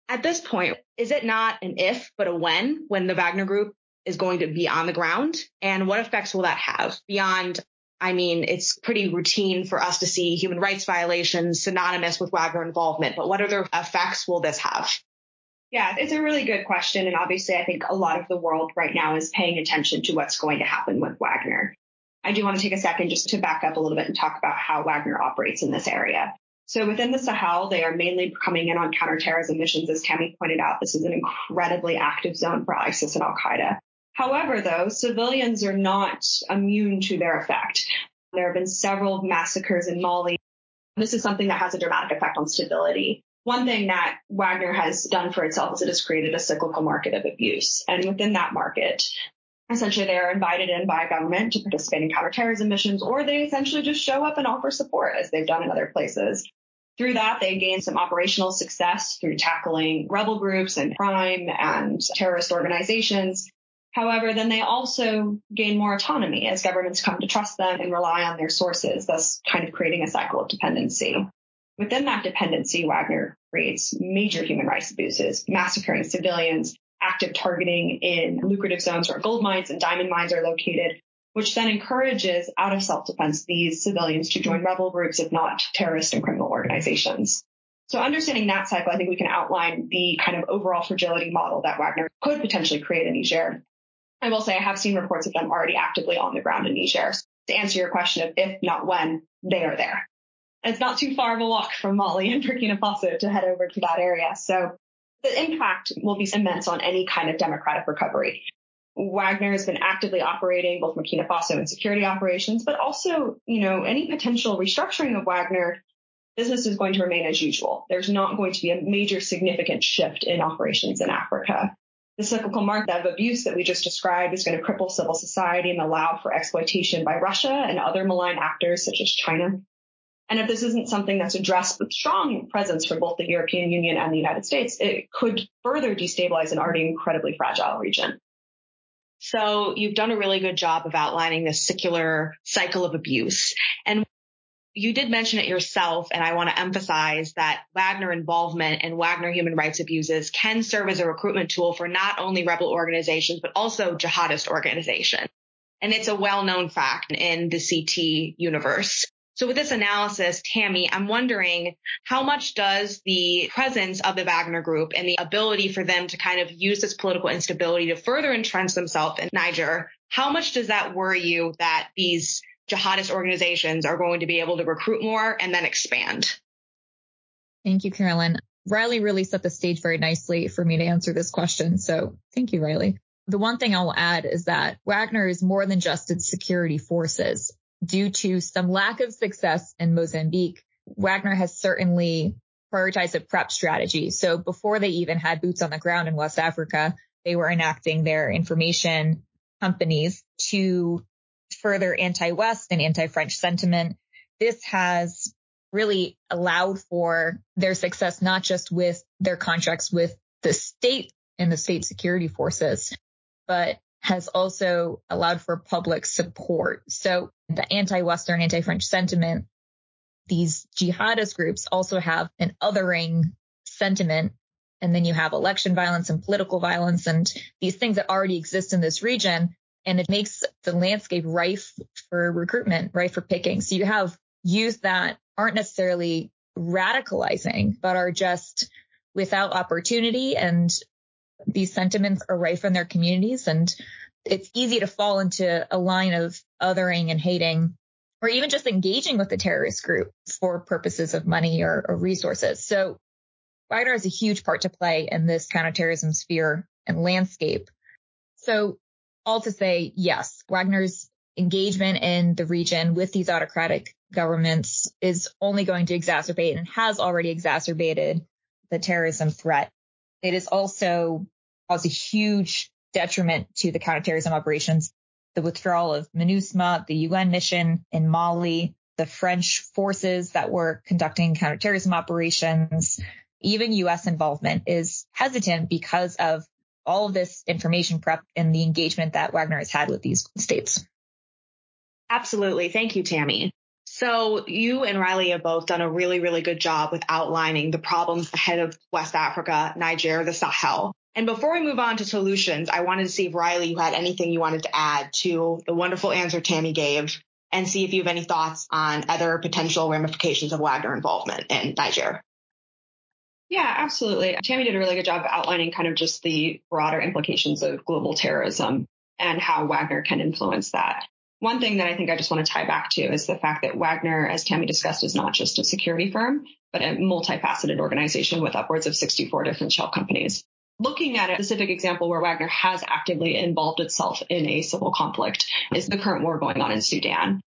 At 0.08 0.24
this 0.24 0.40
point, 0.40 0.78
is 0.96 1.12
it 1.12 1.26
not 1.26 1.58
an 1.62 1.76
if, 1.78 2.10
but 2.18 2.28
a 2.28 2.36
when, 2.36 2.86
when 2.88 3.08
the 3.08 3.16
Wagner 3.16 3.46
group 3.46 3.74
is 4.06 4.18
going 4.18 4.40
to 4.40 4.48
be 4.48 4.68
on 4.68 4.86
the 4.86 4.94
ground? 4.94 5.38
And 5.62 5.88
what 5.88 6.00
effects 6.00 6.34
will 6.34 6.44
that 6.44 6.58
have 6.58 7.00
beyond 7.08 7.60
I 8.04 8.12
mean, 8.12 8.44
it's 8.44 8.78
pretty 8.78 9.08
routine 9.08 9.66
for 9.66 9.82
us 9.82 10.00
to 10.00 10.06
see 10.06 10.36
human 10.36 10.60
rights 10.60 10.84
violations 10.84 11.64
synonymous 11.64 12.20
with 12.20 12.34
Wagner 12.34 12.62
involvement, 12.62 13.16
but 13.16 13.30
what 13.30 13.40
other 13.40 13.66
effects 13.74 14.28
will 14.28 14.42
this 14.42 14.58
have? 14.58 14.92
Yeah, 15.72 15.96
it's 15.98 16.12
a 16.12 16.22
really 16.22 16.44
good 16.44 16.66
question. 16.66 17.08
And 17.08 17.16
obviously, 17.16 17.56
I 17.56 17.64
think 17.64 17.84
a 17.88 17.96
lot 17.96 18.20
of 18.20 18.28
the 18.28 18.36
world 18.36 18.74
right 18.76 18.94
now 18.94 19.16
is 19.16 19.30
paying 19.30 19.58
attention 19.58 20.02
to 20.04 20.14
what's 20.16 20.38
going 20.38 20.60
to 20.60 20.66
happen 20.66 21.00
with 21.00 21.18
Wagner. 21.18 21.76
I 22.26 22.34
do 22.34 22.44
want 22.44 22.58
to 22.58 22.62
take 22.62 22.74
a 22.74 22.78
second 22.78 23.10
just 23.10 23.30
to 23.30 23.38
back 23.38 23.64
up 23.64 23.78
a 23.78 23.80
little 23.80 23.98
bit 23.98 24.08
and 24.08 24.16
talk 24.16 24.38
about 24.38 24.58
how 24.58 24.84
Wagner 24.84 25.20
operates 25.20 25.64
in 25.64 25.72
this 25.72 25.88
area. 25.88 26.34
So 26.66 26.86
within 26.86 27.12
the 27.12 27.20
Sahel, 27.20 27.70
they 27.70 27.86
are 27.86 27.96
mainly 27.96 28.36
coming 28.44 28.68
in 28.68 28.78
on 28.78 28.92
counterterrorism 28.92 29.58
missions. 29.58 29.90
As 29.90 30.02
Tammy 30.02 30.36
pointed 30.40 30.60
out, 30.60 30.80
this 30.82 30.94
is 30.94 31.06
an 31.06 31.14
incredibly 31.14 31.96
active 31.96 32.36
zone 32.36 32.66
for 32.66 32.78
ISIS 32.78 33.16
and 33.16 33.24
Al 33.24 33.36
Qaeda. 33.36 33.80
However, 34.14 34.62
though, 34.62 34.90
civilians 34.90 35.64
are 35.64 35.78
not 35.78 36.26
immune 36.50 37.02
to 37.02 37.18
their 37.18 37.40
effect. 37.40 37.86
There 38.32 38.46
have 38.46 38.54
been 38.54 38.68
several 38.68 39.22
massacres 39.24 39.88
in 39.88 40.02
Mali. 40.02 40.38
This 40.98 41.14
is 41.14 41.24
something 41.24 41.48
that 41.48 41.60
has 41.60 41.74
a 41.74 41.80
dramatic 41.80 42.18
effect 42.18 42.38
on 42.38 42.48
stability. 42.48 43.24
One 43.44 43.66
thing 43.66 43.88
that 43.88 44.20
Wagner 44.30 44.72
has 44.72 45.04
done 45.04 45.34
for 45.34 45.44
itself 45.44 45.74
is 45.74 45.82
it 45.82 45.88
has 45.88 46.06
created 46.06 46.34
a 46.34 46.40
cyclical 46.40 46.82
market 46.82 47.14
of 47.14 47.26
abuse. 47.26 47.84
And 47.88 48.06
within 48.06 48.34
that 48.34 48.54
market, 48.54 49.04
essentially 49.70 50.06
they 50.06 50.18
are 50.18 50.32
invited 50.32 50.70
in 50.70 50.88
by 50.88 51.08
government 51.10 51.54
to 51.54 51.60
participate 51.60 52.04
in 52.04 52.12
counterterrorism 52.14 52.70
missions, 52.70 53.04
or 53.04 53.24
they 53.24 53.44
essentially 53.44 53.82
just 53.82 54.04
show 54.04 54.24
up 54.24 54.38
and 54.38 54.48
offer 54.48 54.72
support 54.72 55.16
as 55.20 55.32
they've 55.32 55.48
done 55.48 55.64
in 55.64 55.72
other 55.72 55.90
places. 55.92 56.48
Through 56.98 57.14
that, 57.14 57.40
they 57.42 57.58
gain 57.58 57.82
some 57.82 57.98
operational 57.98 58.52
success 58.52 59.18
through 59.20 59.38
tackling 59.38 60.08
rebel 60.10 60.38
groups 60.40 60.78
and 60.78 60.96
crime 60.96 61.48
and 61.50 62.00
terrorist 62.16 62.52
organizations. 62.52 63.50
However, 63.94 64.34
then 64.34 64.50
they 64.50 64.62
also 64.62 65.40
gain 65.54 65.78
more 65.78 65.94
autonomy 65.94 66.48
as 66.48 66.64
governments 66.64 67.02
come 67.02 67.20
to 67.20 67.28
trust 67.28 67.58
them 67.58 67.80
and 67.80 67.92
rely 67.92 68.24
on 68.24 68.38
their 68.38 68.50
sources, 68.50 69.06
thus 69.06 69.40
kind 69.50 69.68
of 69.68 69.74
creating 69.74 70.04
a 70.04 70.08
cycle 70.08 70.42
of 70.42 70.48
dependency. 70.48 71.16
Within 71.78 72.06
that 72.06 72.24
dependency, 72.24 72.86
Wagner 72.86 73.38
creates 73.52 73.94
major 74.00 74.44
human 74.44 74.66
rights 74.66 74.92
abuses, 74.92 75.46
massacring 75.48 76.04
civilians, 76.04 76.76
active 77.02 77.34
targeting 77.34 78.00
in 78.02 78.40
lucrative 78.42 78.82
zones 78.82 79.10
where 79.10 79.20
gold 79.20 79.44
mines 79.44 79.70
and 79.70 79.80
diamond 79.80 80.10
mines 80.10 80.34
are 80.34 80.42
located, 80.42 81.00
which 81.34 81.54
then 81.54 81.70
encourages 81.70 82.50
out 82.58 82.74
of 82.74 82.84
self-defense 82.84 83.46
these 83.46 83.84
civilians 83.84 84.30
to 84.30 84.40
join 84.40 84.64
rebel 84.64 84.90
groups, 84.90 85.20
if 85.20 85.32
not 85.32 85.62
terrorist 85.74 86.14
and 86.14 86.24
criminal 86.24 86.48
organizations. 86.48 87.44
So 87.88 88.00
understanding 88.00 88.48
that 88.48 88.68
cycle, 88.68 88.92
I 88.92 88.98
think 88.98 89.10
we 89.10 89.18
can 89.18 89.28
outline 89.28 89.88
the 89.90 90.20
kind 90.24 90.38
of 90.38 90.50
overall 90.50 90.84
fragility 90.84 91.30
model 91.30 91.62
that 91.62 91.78
Wagner 91.78 92.08
could 92.22 92.42
potentially 92.42 92.80
create 92.80 93.06
in 93.06 93.14
Niger. 93.14 93.64
I 94.24 94.30
will 94.30 94.42
say 94.42 94.56
I 94.56 94.62
have 94.62 94.80
seen 94.80 94.96
reports 94.96 95.28
of 95.28 95.34
them 95.34 95.52
already 95.52 95.76
actively 95.76 96.18
on 96.18 96.34
the 96.34 96.42
ground 96.42 96.68
in 96.68 96.76
Niger. 96.76 97.14
To 97.48 97.54
answer 97.54 97.80
your 97.80 97.90
question 97.90 98.28
of 98.28 98.34
if 98.38 98.62
not 98.64 98.88
when, 98.88 99.24
they 99.44 99.66
are 99.66 99.76
there. 99.76 100.08
It's 100.64 100.80
not 100.80 100.98
too 100.98 101.14
far 101.14 101.36
of 101.36 101.42
a 101.42 101.46
walk 101.46 101.74
from 101.74 101.98
Mali 101.98 102.32
and 102.32 102.42
Burkina 102.42 102.80
Faso 102.80 103.20
to 103.20 103.30
head 103.30 103.44
over 103.44 103.68
to 103.68 103.80
that 103.82 104.00
area. 104.00 104.34
So 104.36 104.78
the 105.24 105.44
impact 105.44 105.92
will 106.02 106.18
be 106.18 106.30
immense 106.34 106.70
on 106.70 106.80
any 106.80 107.06
kind 107.06 107.30
of 107.30 107.38
democratic 107.38 107.86
recovery. 107.86 108.44
Wagner 108.96 109.52
has 109.52 109.66
been 109.66 109.80
actively 109.82 110.22
operating 110.22 110.80
both 110.80 110.96
Burkina 110.96 111.28
Faso 111.28 111.58
and 111.58 111.68
security 111.68 112.06
operations, 112.06 112.64
but 112.64 112.80
also, 112.80 113.38
you 113.46 113.60
know, 113.60 113.84
any 113.84 114.10
potential 114.10 114.58
restructuring 114.58 115.20
of 115.20 115.26
Wagner 115.26 115.84
business 116.38 116.66
is 116.66 116.78
going 116.78 116.94
to 116.94 117.04
remain 117.04 117.26
as 117.26 117.42
usual. 117.42 117.86
There's 117.90 118.10
not 118.10 118.38
going 118.38 118.54
to 118.54 118.62
be 118.62 118.72
a 118.72 118.82
major 118.82 119.20
significant 119.20 119.84
shift 119.84 120.24
in 120.24 120.42
operations 120.42 121.02
in 121.02 121.10
Africa. 121.10 121.76
The 122.18 122.24
cyclical 122.24 122.62
market 122.62 122.96
of 122.96 123.12
abuse 123.12 123.46
that 123.46 123.56
we 123.56 123.64
just 123.64 123.84
described 123.84 124.34
is 124.34 124.44
going 124.44 124.58
to 124.58 124.64
cripple 124.64 124.92
civil 124.92 125.16
society 125.16 125.72
and 125.72 125.82
allow 125.82 126.20
for 126.22 126.32
exploitation 126.32 127.04
by 127.04 127.18
Russia 127.18 127.52
and 127.52 127.80
other 127.80 128.06
malign 128.06 128.38
actors 128.40 128.86
such 128.86 129.02
as 129.02 129.10
China. 129.10 129.62
And 130.30 130.40
if 130.40 130.48
this 130.48 130.64
isn't 130.64 130.90
something 130.90 131.18
that's 131.18 131.36
addressed 131.36 131.80
with 131.80 131.92
strong 131.92 132.48
presence 132.50 132.86
from 132.86 133.00
both 133.00 133.18
the 133.18 133.28
European 133.28 133.72
Union 133.72 133.98
and 133.98 134.14
the 134.14 134.18
United 134.18 134.46
States, 134.46 134.78
it 134.80 135.12
could 135.12 135.42
further 135.64 135.96
destabilize 135.96 136.52
an 136.52 136.60
already 136.60 136.88
incredibly 136.88 137.36
fragile 137.36 137.78
region. 137.80 138.20
So 139.20 139.74
you've 139.76 139.96
done 139.96 140.12
a 140.12 140.18
really 140.18 140.40
good 140.40 140.58
job 140.58 140.86
of 140.86 140.96
outlining 140.96 141.46
this 141.46 141.66
secular 141.66 142.36
cycle 142.44 142.86
of 142.86 142.94
abuse. 142.94 143.56
And 143.86 144.06
you 144.76 144.94
did 144.94 145.10
mention 145.10 145.40
it 145.40 145.48
yourself, 145.48 146.08
and 146.12 146.24
I 146.24 146.34
want 146.34 146.50
to 146.50 146.60
emphasize 146.60 147.34
that 147.34 147.64
Wagner 147.76 148.12
involvement 148.12 148.82
and 148.84 148.98
Wagner 148.98 149.32
human 149.32 149.56
rights 149.56 149.80
abuses 149.80 150.32
can 150.32 150.64
serve 150.64 150.90
as 150.90 151.00
a 151.00 151.08
recruitment 151.08 151.52
tool 151.52 151.74
for 151.74 151.88
not 151.88 152.20
only 152.20 152.46
rebel 152.46 152.70
organizations, 152.70 153.40
but 153.40 153.52
also 153.56 153.96
jihadist 153.96 154.48
organizations. 154.48 155.30
And 155.82 155.94
it's 155.94 156.08
a 156.08 156.16
well-known 156.16 156.70
fact 156.70 157.12
in 157.12 157.50
the 157.50 157.60
CT 157.60 158.36
universe. 158.38 159.06
So 159.36 159.48
with 159.48 159.56
this 159.56 159.72
analysis, 159.72 160.42
Tammy, 160.46 160.90
I'm 160.92 161.08
wondering 161.08 161.76
how 162.04 162.24
much 162.24 162.54
does 162.54 163.02
the 163.04 163.50
presence 163.54 164.00
of 164.00 164.16
the 164.16 164.24
Wagner 164.24 164.62
group 164.62 164.94
and 164.96 165.08
the 165.08 165.18
ability 165.20 165.74
for 165.74 165.84
them 165.84 166.08
to 166.08 166.18
kind 166.18 166.40
of 166.40 166.52
use 166.52 166.82
this 166.82 166.94
political 166.94 167.30
instability 167.30 167.88
to 167.88 167.96
further 167.96 168.32
entrench 168.32 168.74
themselves 168.76 169.20
in 169.20 169.30
Niger, 169.34 169.90
how 170.10 170.30
much 170.30 170.54
does 170.54 170.68
that 170.68 170.94
worry 170.94 171.22
you 171.22 171.54
that 171.58 171.90
these 171.98 172.42
jihadist 172.70 173.12
organizations 173.12 173.86
are 173.86 173.98
going 173.98 174.22
to 174.22 174.26
be 174.26 174.40
able 174.40 174.58
to 174.58 174.64
recruit 174.64 175.04
more 175.04 175.36
and 175.40 175.54
then 175.54 175.66
expand. 175.66 176.38
Thank 177.64 177.84
you, 177.84 177.92
Carolyn. 177.92 178.38
Riley 178.68 179.00
really 179.02 179.24
set 179.24 179.44
the 179.44 179.50
stage 179.50 179.82
very 179.82 179.98
nicely 179.98 180.48
for 180.48 180.64
me 180.64 180.78
to 180.78 180.84
answer 180.84 181.14
this 181.14 181.32
question. 181.32 181.78
So 181.78 182.18
thank 182.34 182.54
you, 182.54 182.64
Riley. 182.64 182.98
The 183.28 183.38
one 183.38 183.58
thing 183.58 183.76
I'll 183.76 183.94
add 183.96 184.26
is 184.26 184.46
that 184.46 184.78
Wagner 184.86 185.28
is 185.28 185.42
more 185.42 185.66
than 185.66 185.80
just 185.80 186.12
its 186.12 186.30
security 186.30 186.78
forces. 186.78 187.52
Due 187.84 188.10
to 188.10 188.40
some 188.40 188.70
lack 188.70 189.02
of 189.02 189.14
success 189.14 189.74
in 189.80 189.96
Mozambique, 189.96 190.64
Wagner 190.86 191.36
has 191.36 191.58
certainly 191.58 192.36
prioritized 192.74 193.16
a 193.16 193.20
prep 193.20 193.52
strategy. 193.52 194.10
So 194.10 194.38
before 194.38 194.80
they 194.80 194.90
even 194.90 195.20
had 195.20 195.42
boots 195.42 195.62
on 195.62 195.70
the 195.70 195.78
ground 195.78 196.08
in 196.08 196.16
West 196.16 196.40
Africa, 196.40 196.96
they 197.24 197.36
were 197.36 197.50
enacting 197.50 198.04
their 198.04 198.32
information 198.32 199.24
companies 199.62 200.24
to 200.50 201.06
further 201.64 201.96
anti-West 202.00 202.68
and 202.72 202.82
anti-French 202.82 203.36
sentiment. 203.36 203.98
This 204.40 204.64
has 204.66 205.34
really 205.72 206.18
allowed 206.30 206.80
for 206.82 207.40
their 207.56 207.74
success, 207.74 208.22
not 208.22 208.44
just 208.44 208.72
with 208.72 209.04
their 209.20 209.38
contracts 209.38 209.92
with 209.92 210.16
the 210.44 210.54
state 210.54 211.12
and 211.40 211.52
the 211.52 211.58
state 211.58 211.86
security 211.86 212.28
forces, 212.28 212.96
but 213.48 213.80
has 214.02 214.28
also 214.28 215.02
allowed 215.10 215.42
for 215.42 215.58
public 215.58 216.06
support. 216.06 216.84
So 216.90 217.32
the 217.50 217.72
anti-Western, 217.74 218.42
anti-French 218.42 218.84
sentiment, 218.84 219.46
these 220.28 220.68
jihadist 220.78 221.36
groups 221.36 221.68
also 221.72 222.00
have 222.00 222.30
an 222.38 222.56
othering 222.62 223.34
sentiment. 223.66 224.34
And 224.82 224.94
then 224.94 225.06
you 225.06 225.14
have 225.14 225.32
election 225.32 225.76
violence 225.76 226.10
and 226.10 226.22
political 226.22 226.60
violence 226.60 227.08
and 227.08 227.32
these 227.62 227.78
things 227.78 227.96
that 227.96 228.10
already 228.10 228.38
exist 228.38 228.74
in 228.74 228.82
this 228.82 229.02
region 229.02 229.56
and 229.86 230.00
it 230.00 230.10
makes 230.10 230.44
the 230.64 230.74
landscape 230.74 231.24
rife 231.28 231.74
for 232.10 232.32
recruitment, 232.32 232.92
rife 232.94 233.14
for 233.14 233.22
picking. 233.22 233.62
So 233.62 233.76
you 233.76 233.86
have 233.86 234.18
youth 234.44 234.82
that 234.82 235.18
aren't 235.38 235.56
necessarily 235.56 236.32
radicalizing, 236.58 237.80
but 237.82 237.96
are 237.96 238.12
just 238.12 238.70
without 239.16 239.54
opportunity 239.54 240.36
and 240.36 240.72
these 241.46 241.74
sentiments 241.74 242.24
are 242.30 242.38
rife 242.38 242.64
in 242.66 242.74
their 242.74 242.86
communities. 242.86 243.48
And 243.48 243.74
it's 244.26 244.50
easy 244.54 244.80
to 244.80 244.88
fall 244.88 245.20
into 245.20 245.68
a 245.70 245.78
line 245.78 246.14
of 246.14 246.40
othering 246.62 247.12
and 247.12 247.20
hating 247.20 247.76
or 248.22 248.30
even 248.30 248.50
just 248.50 248.68
engaging 248.68 249.18
with 249.18 249.30
the 249.30 249.38
terrorist 249.38 249.84
group 249.84 250.12
for 250.40 250.62
purposes 250.62 251.14
of 251.14 251.28
money 251.28 251.62
or, 251.62 251.84
or 251.88 251.98
resources. 251.98 252.66
So 252.66 252.98
Wagner 253.70 253.92
has 253.92 254.06
a 254.06 254.10
huge 254.10 254.46
part 254.46 254.62
to 254.62 254.70
play 254.70 255.10
in 255.12 255.26
this 255.26 255.48
counterterrorism 255.48 256.14
sphere 256.14 256.68
and 256.88 257.04
landscape. 257.04 257.70
So 258.38 258.78
all 259.26 259.42
to 259.42 259.52
say, 259.52 259.94
yes, 259.96 260.44
Wagner's 260.50 261.10
engagement 261.38 262.00
in 262.02 262.36
the 262.36 262.46
region 262.46 262.94
with 262.94 263.12
these 263.12 263.30
autocratic 263.30 263.96
governments 264.14 264.92
is 265.02 265.30
only 265.42 265.66
going 265.66 265.88
to 265.88 265.98
exacerbate 265.98 266.58
and 266.58 266.68
has 266.70 267.00
already 267.00 267.30
exacerbated 267.30 268.26
the 268.70 268.80
terrorism 268.80 269.30
threat. 269.30 269.72
It 270.22 270.34
has 270.34 270.48
also 270.48 271.26
caused 271.70 271.86
a 271.86 271.90
huge 271.90 272.72
detriment 272.94 273.48
to 273.56 273.72
the 273.72 273.80
counterterrorism 273.80 274.34
operations. 274.34 274.94
The 275.36 275.42
withdrawal 275.42 275.96
of 275.96 276.08
MINUSMA, 276.16 276.86
the 276.86 276.96
UN 276.96 277.32
mission 277.32 277.86
in 277.92 278.08
Mali, 278.08 278.76
the 278.98 279.08
French 279.08 279.62
forces 279.74 280.32
that 280.32 280.52
were 280.52 280.84
conducting 280.86 281.34
counterterrorism 281.34 281.94
operations, 281.94 283.00
even 283.42 283.74
US 283.74 284.06
involvement 284.06 284.64
is 284.68 285.06
hesitant 285.12 285.70
because 285.70 286.16
of 286.16 286.46
all 286.86 287.06
of 287.06 287.14
this 287.14 287.44
information 287.48 288.00
prep 288.00 288.24
and 288.36 288.54
the 288.54 288.64
engagement 288.64 289.14
that 289.14 289.34
Wagner 289.34 289.58
has 289.58 289.72
had 289.72 289.90
with 289.90 290.02
these 290.02 290.30
states. 290.38 290.86
Absolutely. 292.10 292.70
Thank 292.70 292.96
you, 292.96 293.04
Tammy. 293.04 293.52
So 293.86 294.48
you 294.48 294.84
and 294.84 295.00
Riley 295.00 295.30
have 295.30 295.44
both 295.44 295.66
done 295.66 295.82
a 295.82 295.90
really, 295.90 296.20
really 296.20 296.42
good 296.42 296.60
job 296.60 296.92
with 296.92 297.04
outlining 297.08 297.72
the 297.72 297.78
problems 297.78 298.34
ahead 298.34 298.60
of 298.60 298.78
West 298.92 299.16
Africa, 299.16 299.74
Niger, 299.78 300.24
the 300.24 300.34
Sahel. 300.34 300.94
And 301.16 301.26
before 301.26 301.54
we 301.54 301.62
move 301.62 301.80
on 301.80 301.98
to 301.98 302.06
solutions, 302.06 302.70
I 302.70 302.82
wanted 302.82 303.04
to 303.04 303.10
see 303.10 303.28
if 303.28 303.36
Riley, 303.36 303.68
you 303.68 303.78
had 303.78 303.94
anything 303.94 304.32
you 304.32 304.40
wanted 304.40 304.64
to 304.64 304.76
add 304.76 305.14
to 305.14 305.62
the 305.68 305.74
wonderful 305.74 306.12
answer 306.12 306.42
Tammy 306.42 306.74
gave 306.74 307.22
and 307.52 307.70
see 307.70 307.84
if 307.84 307.94
you 307.94 308.02
have 308.02 308.10
any 308.10 308.24
thoughts 308.24 308.68
on 308.72 309.06
other 309.10 309.38
potential 309.38 309.90
ramifications 309.90 310.54
of 310.54 310.60
Wagner 310.60 310.96
involvement 310.96 311.46
in 311.50 311.76
Niger. 311.78 312.24
Yeah, 313.54 313.72
absolutely. 313.78 314.36
Tammy 314.44 314.64
did 314.64 314.76
a 314.76 314.80
really 314.80 314.96
good 314.96 315.06
job 315.06 315.28
outlining 315.30 315.72
kind 315.72 315.88
of 315.88 315.94
just 315.94 316.24
the 316.24 316.60
broader 316.72 317.00
implications 317.00 317.62
of 317.62 317.86
global 317.86 318.16
terrorism 318.16 318.88
and 319.20 319.40
how 319.40 319.68
Wagner 319.68 320.02
can 320.02 320.22
influence 320.22 320.72
that. 320.72 321.06
One 321.38 321.60
thing 321.60 321.78
that 321.78 321.86
I 321.86 321.96
think 321.96 322.10
I 322.10 322.18
just 322.18 322.32
want 322.32 322.44
to 322.44 322.52
tie 322.52 322.66
back 322.66 322.90
to 322.94 323.04
is 323.04 323.28
the 323.28 323.38
fact 323.38 323.62
that 323.62 323.78
Wagner, 323.78 324.28
as 324.28 324.44
Tammy 324.44 324.66
discussed, 324.66 325.04
is 325.04 325.14
not 325.14 325.36
just 325.36 325.60
a 325.60 325.64
security 325.64 326.10
firm, 326.10 326.46
but 326.72 326.82
a 326.82 326.96
multifaceted 326.96 327.78
organization 327.78 328.42
with 328.42 328.56
upwards 328.56 328.88
of 328.88 328.96
64 328.96 329.44
different 329.44 329.72
shell 329.72 329.92
companies. 329.92 330.44
Looking 330.80 331.20
at 331.20 331.30
a 331.30 331.36
specific 331.36 331.70
example 331.70 332.10
where 332.10 332.22
Wagner 332.22 332.48
has 332.48 332.84
actively 332.88 333.38
involved 333.38 333.82
itself 333.82 334.24
in 334.30 334.50
a 334.50 334.64
civil 334.64 334.92
conflict 334.92 335.46
is 335.76 335.86
the 335.86 336.00
current 336.00 336.24
war 336.24 336.40
going 336.40 336.60
on 336.60 336.72
in 336.72 336.82
Sudan. 336.82 337.40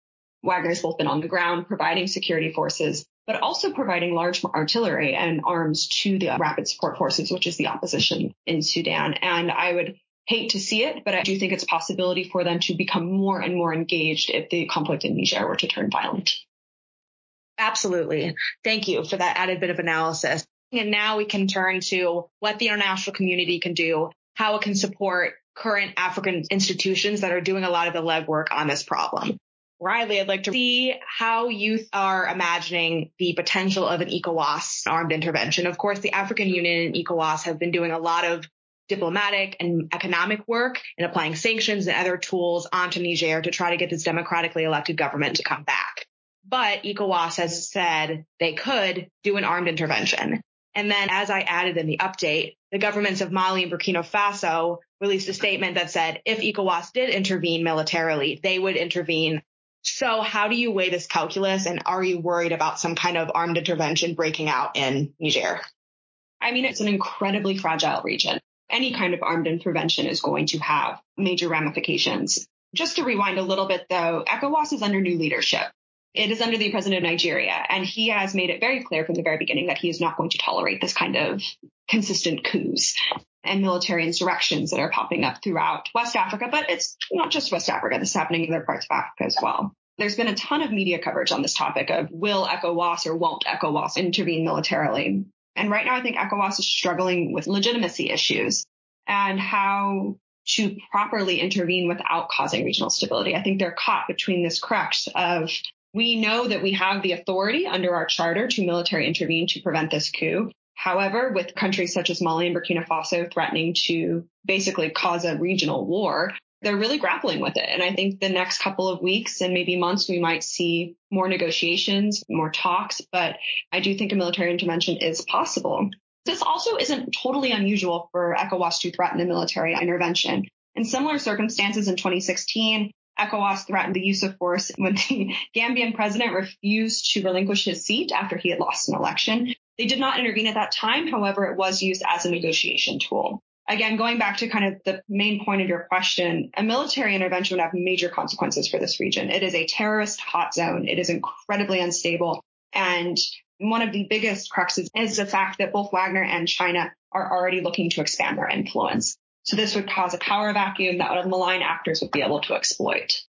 Wagner 0.45 0.69
has 0.69 0.83
both 0.83 0.99
been 0.99 1.09
on 1.09 1.21
the 1.21 1.27
ground 1.27 1.67
providing 1.67 2.07
security 2.07 2.53
forces 2.53 3.05
but 3.27 3.43
also 3.43 3.73
providing 3.73 4.15
large 4.15 4.45
artillery 4.45 5.15
and 5.15 5.43
arms 5.45 5.89
to 5.89 6.19
the 6.19 6.37
rapid 6.39 6.69
support 6.69 6.97
forces, 6.97 7.31
which 7.31 7.47
is 7.47 7.57
the 7.57 7.67
opposition 7.67 8.33
in 8.47 8.63
Sudan. 8.63 9.15
And 9.15 9.51
I 9.51 9.73
would 9.73 9.97
hate 10.27 10.51
to 10.51 10.61
see 10.61 10.85
it, 10.85 11.05
but 11.05 11.15
I 11.15 11.23
do 11.23 11.39
think 11.39 11.53
it's 11.53 11.65
a 11.65 11.69
possibility 11.69 12.25
for 12.25 12.45
them 12.45 12.61
to 12.61 12.75
become 12.75 13.11
more 13.11 13.41
and 13.41 13.55
more 13.55 13.73
engaged 13.73 14.31
if 14.31 14.51
the 14.51 14.67
conflict 14.67 15.05
in 15.05 15.17
Niger 15.17 15.47
were 15.47 15.57
to 15.57 15.69
turn 15.69 15.91
violent. 15.91 16.31
Absolutely. 17.59 18.35
Thank 18.65 18.89
you 18.89 19.05
for 19.05 19.17
that 19.17 19.39
added 19.39 19.61
bit 19.61 19.71
of 19.71 19.79
analysis. 19.79 20.45
And 20.73 20.91
now 20.91 21.17
we 21.17 21.25
can 21.25 21.47
turn 21.47 21.81
to 21.81 22.27
what 22.41 22.59
the 22.59 22.69
international 22.69 23.15
community 23.15 23.61
can 23.61 23.75
do, 23.75 24.11
how 24.35 24.57
it 24.57 24.63
can 24.63 24.75
support 24.75 25.35
current 25.55 25.95
African 25.97 26.45
institutions 26.51 27.23
that 27.23 27.33
are 27.33 27.41
doing 27.41 27.65
a 27.65 27.71
lot 27.71 27.89
of 27.89 27.95
the 27.95 28.03
legwork 28.03 28.47
on 28.51 28.67
this 28.67 28.83
problem. 28.83 29.39
Riley, 29.79 30.21
I'd 30.21 30.29
like 30.29 30.45
to 30.45 30.53
see 30.53 30.95
how 31.07 31.49
youth 31.49 31.89
are 31.93 32.27
imagining 32.27 33.11
the 33.19 33.35
potential 33.35 33.87
of 33.87 34.01
an 34.01 34.09
ECOWAS 34.09 34.87
armed 34.87 35.13
intervention. 35.13 35.67
Of 35.67 35.77
course, 35.77 35.99
the 35.99 36.13
African 36.13 36.49
Union 36.49 36.87
and 36.87 36.95
ECOWAS 36.95 37.43
have 37.43 37.59
been 37.59 37.73
doing 37.73 37.91
a 37.91 37.99
lot 37.99 38.25
of 38.25 38.49
diplomatic 38.89 39.57
and 39.61 39.89
economic 39.93 40.47
work 40.49 40.81
and 40.97 41.07
applying 41.07 41.35
sanctions 41.35 41.87
and 41.87 41.97
other 41.97 42.17
tools 42.17 42.67
onto 42.73 43.03
Niger 43.03 43.43
to 43.43 43.51
try 43.51 43.71
to 43.71 43.77
get 43.77 43.91
this 43.91 44.05
democratically 44.05 44.65
elected 44.65 44.97
government 44.97 45.37
to 45.37 45.43
come 45.43 45.65
back. 45.65 46.07
But 46.49 46.85
ECOWAS 46.85 47.37
has 47.37 47.71
said 47.71 48.25
they 48.39 48.55
could 48.55 49.09
do 49.25 49.37
an 49.37 49.45
armed 49.45 49.69
intervention. 49.69 50.41
And 50.75 50.91
then 50.91 51.09
as 51.11 51.31
I 51.31 51.41
added 51.41 51.77
in 51.77 51.87
the 51.87 51.99
update, 51.99 52.57
the 52.71 52.79
governments 52.79 53.21
of 53.21 53.33
Mali 53.33 53.65
and 53.65 53.73
Burkina 53.73 54.09
Faso 54.09 54.79
released 55.01 55.29
a 55.29 55.35
statement 55.35 55.75
that 55.75 55.91
said 55.91 56.21
if 56.25 56.39
ECOWAS 56.39 56.93
did 56.93 57.11
intervene 57.11 57.65
militarily, 57.65 58.41
they 58.43 58.59
would 58.59 58.77
intervene. 58.77 59.43
So 59.87 60.21
how 60.21 60.49
do 60.49 60.57
you 60.57 60.73
weigh 60.73 60.91
this 60.91 61.07
calculus? 61.07 61.67
And 61.67 61.83
are 61.87 62.03
you 62.03 62.19
worried 62.19 62.53
about 62.53 62.81
some 62.81 62.97
kind 62.97 63.17
of 63.17 63.31
armed 63.35 63.57
intervention 63.57 64.15
breaking 64.15 64.49
out 64.49 64.77
in 64.77 65.15
Niger? 65.21 65.61
I 66.41 66.53
mean, 66.53 66.65
it's 66.65 66.81
an 66.81 66.89
incredibly 66.89 67.57
fragile 67.57 68.03
region. 68.03 68.41
Any 68.69 68.93
kind 68.93 69.15
of 69.15 69.23
armed 69.23 69.47
intervention 69.47 70.07
is 70.07 70.21
going 70.21 70.47
to 70.47 70.59
have 70.59 71.01
major 71.17 71.49
ramifications. 71.49 72.47
Just 72.75 72.97
to 72.97 73.05
rewind 73.05 73.39
a 73.39 73.43
little 73.43 73.69
bit 73.69 73.87
though, 73.89 74.25
ECOWAS 74.27 74.73
is 74.73 74.83
under 74.83 75.01
new 75.01 75.17
leadership. 75.17 75.67
It 76.15 76.31
is 76.31 76.41
under 76.41 76.59
the 76.59 76.71
president 76.71 77.05
of 77.05 77.11
Nigeria, 77.11 77.55
and 77.69 77.85
he 77.85 78.09
has 78.09 78.35
made 78.35 78.51
it 78.51 78.59
very 78.59 78.83
clear 78.83 79.05
from 79.05 79.15
the 79.15 79.23
very 79.23 79.37
beginning 79.37 79.67
that 79.67 79.79
he 79.79 79.91
is 79.91 80.01
not 80.01 80.17
going 80.17 80.31
to 80.31 80.39
tolerate 80.39 80.81
this 80.81 80.95
kind 80.95 81.15
of 81.15 81.43
consistent 81.89 82.43
coups 82.43 82.97
and 83.47 83.63
military 83.63 84.05
insurrections 84.05 84.71
that 84.71 84.81
are 84.81 84.91
popping 84.91 85.25
up 85.25 85.43
throughout 85.43 85.89
West 85.95 86.17
Africa. 86.17 86.47
But 86.51 86.71
it's 86.71 86.97
not 87.13 87.31
just 87.31 87.53
West 87.53 87.69
Africa. 87.69 87.99
This 87.99 88.11
is 88.11 88.15
happening 88.15 88.45
in 88.45 88.55
other 88.55 88.65
parts 88.65 88.87
of 88.91 88.95
Africa 88.97 89.25
as 89.25 89.37
well. 89.41 89.73
There's 89.99 90.17
been 90.17 90.29
a 90.29 90.35
ton 90.35 90.63
of 90.63 90.71
media 90.71 90.99
coverage 90.99 91.33
on 91.33 91.43
this 91.43 91.55
topic 91.55 91.91
of 91.91 92.11
will 92.11 92.47
ECOWAS 92.47 93.07
or 93.07 93.17
won't 93.17 93.45
ECOWAS 93.47 93.97
intervene 93.97 94.45
militarily. 94.45 95.25
And 95.55 95.71
right 95.71 95.87
now, 95.87 95.97
I 95.97 96.03
think 96.03 96.17
ECOWAS 96.17 96.59
is 96.59 96.67
struggling 96.67 97.33
with 97.33 97.47
legitimacy 97.47 98.11
issues 98.11 98.67
and 99.07 99.41
how 99.41 100.17
to 100.49 100.77
properly 100.91 101.41
intervene 101.41 101.89
without 101.89 102.29
causing 102.29 102.65
regional 102.65 102.91
stability. 102.91 103.35
I 103.35 103.43
think 103.43 103.59
they're 103.59 103.77
caught 103.77 104.07
between 104.07 104.45
this 104.45 104.61
crux 104.61 105.09
of 105.15 105.51
we 105.95 106.21
know 106.21 106.47
that 106.47 106.63
we 106.63 106.73
have 106.73 107.03
the 107.03 107.13
authority 107.13 107.67
under 107.67 107.95
our 107.95 108.05
charter 108.05 108.49
to 108.49 108.67
military 108.67 109.07
intervene 109.07 109.47
to 109.49 109.63
prevent 109.63 109.91
this 109.91 110.11
coup. 110.11 110.51
However, 110.77 111.33
with 111.35 111.55
countries 111.55 111.93
such 111.95 112.11
as 112.11 112.21
Mali 112.21 112.47
and 112.47 112.55
Burkina 112.55 112.87
Faso 112.87 113.33
threatening 113.33 113.75
to 113.87 114.29
basically 114.45 114.91
cause 114.91 115.25
a 115.25 115.37
regional 115.37 115.85
war, 115.85 116.33
they're 116.63 116.77
really 116.77 116.99
grappling 116.99 117.41
with 117.41 117.57
it. 117.57 117.67
And 117.69 117.83
I 117.83 117.95
think 117.95 118.21
the 118.21 118.29
next 118.29 118.59
couple 118.59 118.89
of 118.89 119.03
weeks 119.03 119.41
and 119.41 119.55
maybe 119.55 119.77
months, 119.77 120.09
we 120.09 120.21
might 120.21 120.45
see 120.45 120.95
more 121.11 121.29
negotiations, 121.29 122.23
more 122.29 122.51
talks, 122.51 123.01
but 123.11 123.37
I 123.73 123.81
do 123.81 123.97
think 123.97 124.13
a 124.13 124.17
military 124.17 124.53
intervention 124.53 124.99
is 124.99 125.23
possible. 125.23 125.91
This 126.27 126.43
also 126.43 126.77
isn't 126.77 127.17
totally 127.23 127.53
unusual 127.53 128.09
for 128.13 128.37
ECOWAS 128.39 128.81
to 128.81 128.91
threaten 128.91 129.21
a 129.21 129.25
military 129.25 129.75
intervention. 129.75 130.45
In 130.75 130.85
similar 130.85 131.19
circumstances 131.19 131.89
in 131.89 131.97
2016, 131.97 132.91
ECOWAS 133.19 133.67
threatened 133.67 133.97
the 133.97 134.05
use 134.05 134.23
of 134.23 134.37
force 134.37 134.71
when 134.77 134.95
the 134.95 135.35
Gambian 135.57 135.95
president 135.95 136.35
refused 136.35 137.13
to 137.13 137.23
relinquish 137.23 137.65
his 137.65 137.85
seat 137.85 138.13
after 138.13 138.37
he 138.37 138.51
had 138.51 138.61
lost 138.61 138.89
an 138.89 138.95
election. 138.95 139.55
They 139.79 139.87
did 139.87 140.01
not 140.01 140.19
intervene 140.19 140.47
at 140.47 140.55
that 140.55 140.73
time. 140.73 141.09
However, 141.09 141.47
it 141.47 141.57
was 141.57 141.83
used 141.83 142.03
as 142.09 142.25
a 142.25 142.31
negotiation 142.31 142.99
tool. 142.99 143.43
Again, 143.69 143.97
going 143.97 144.19
back 144.19 144.39
to 144.39 144.49
kind 144.49 144.65
of 144.75 144.81
the 144.85 145.03
main 145.09 145.45
point 145.45 145.61
of 145.61 145.69
your 145.69 145.87
question, 145.89 146.51
a 146.57 146.63
military 146.63 147.15
intervention 147.15 147.57
would 147.57 147.63
have 147.63 147.75
major 147.75 148.09
consequences 148.09 148.69
for 148.69 148.79
this 148.79 149.01
region. 149.01 149.31
It 149.31 149.43
is 149.43 149.55
a 149.55 149.67
terrorist 149.67 150.21
hot 150.21 150.55
zone. 150.55 150.87
It 150.87 150.99
is 151.01 151.11
incredibly 151.11 151.81
unstable. 151.81 152.45
And 152.73 153.19
one 153.59 153.83
of 153.83 153.93
the 153.93 154.07
biggest 154.09 154.53
cruxes 154.53 154.89
is 154.95 155.17
the 155.17 155.27
fact 155.27 155.59
that 155.59 155.73
both 155.73 155.93
Wagner 155.93 156.23
and 156.23 156.47
China 156.47 156.93
are 157.11 157.33
already 157.33 157.61
looking 157.61 157.91
to 157.91 158.01
expand 158.01 158.39
their 158.39 158.49
influence. 158.49 159.17
So 159.43 159.57
this 159.57 159.75
would 159.75 159.91
cause 159.91 160.15
a 160.15 160.19
power 160.19 160.53
vacuum 160.53 160.99
that 160.99 161.15
would 161.15 161.27
malign 161.27 161.63
actors 161.63 162.01
would 162.01 162.11
be 162.13 162.23
able 162.23 162.41
to 162.43 162.55
exploit. 162.55 163.21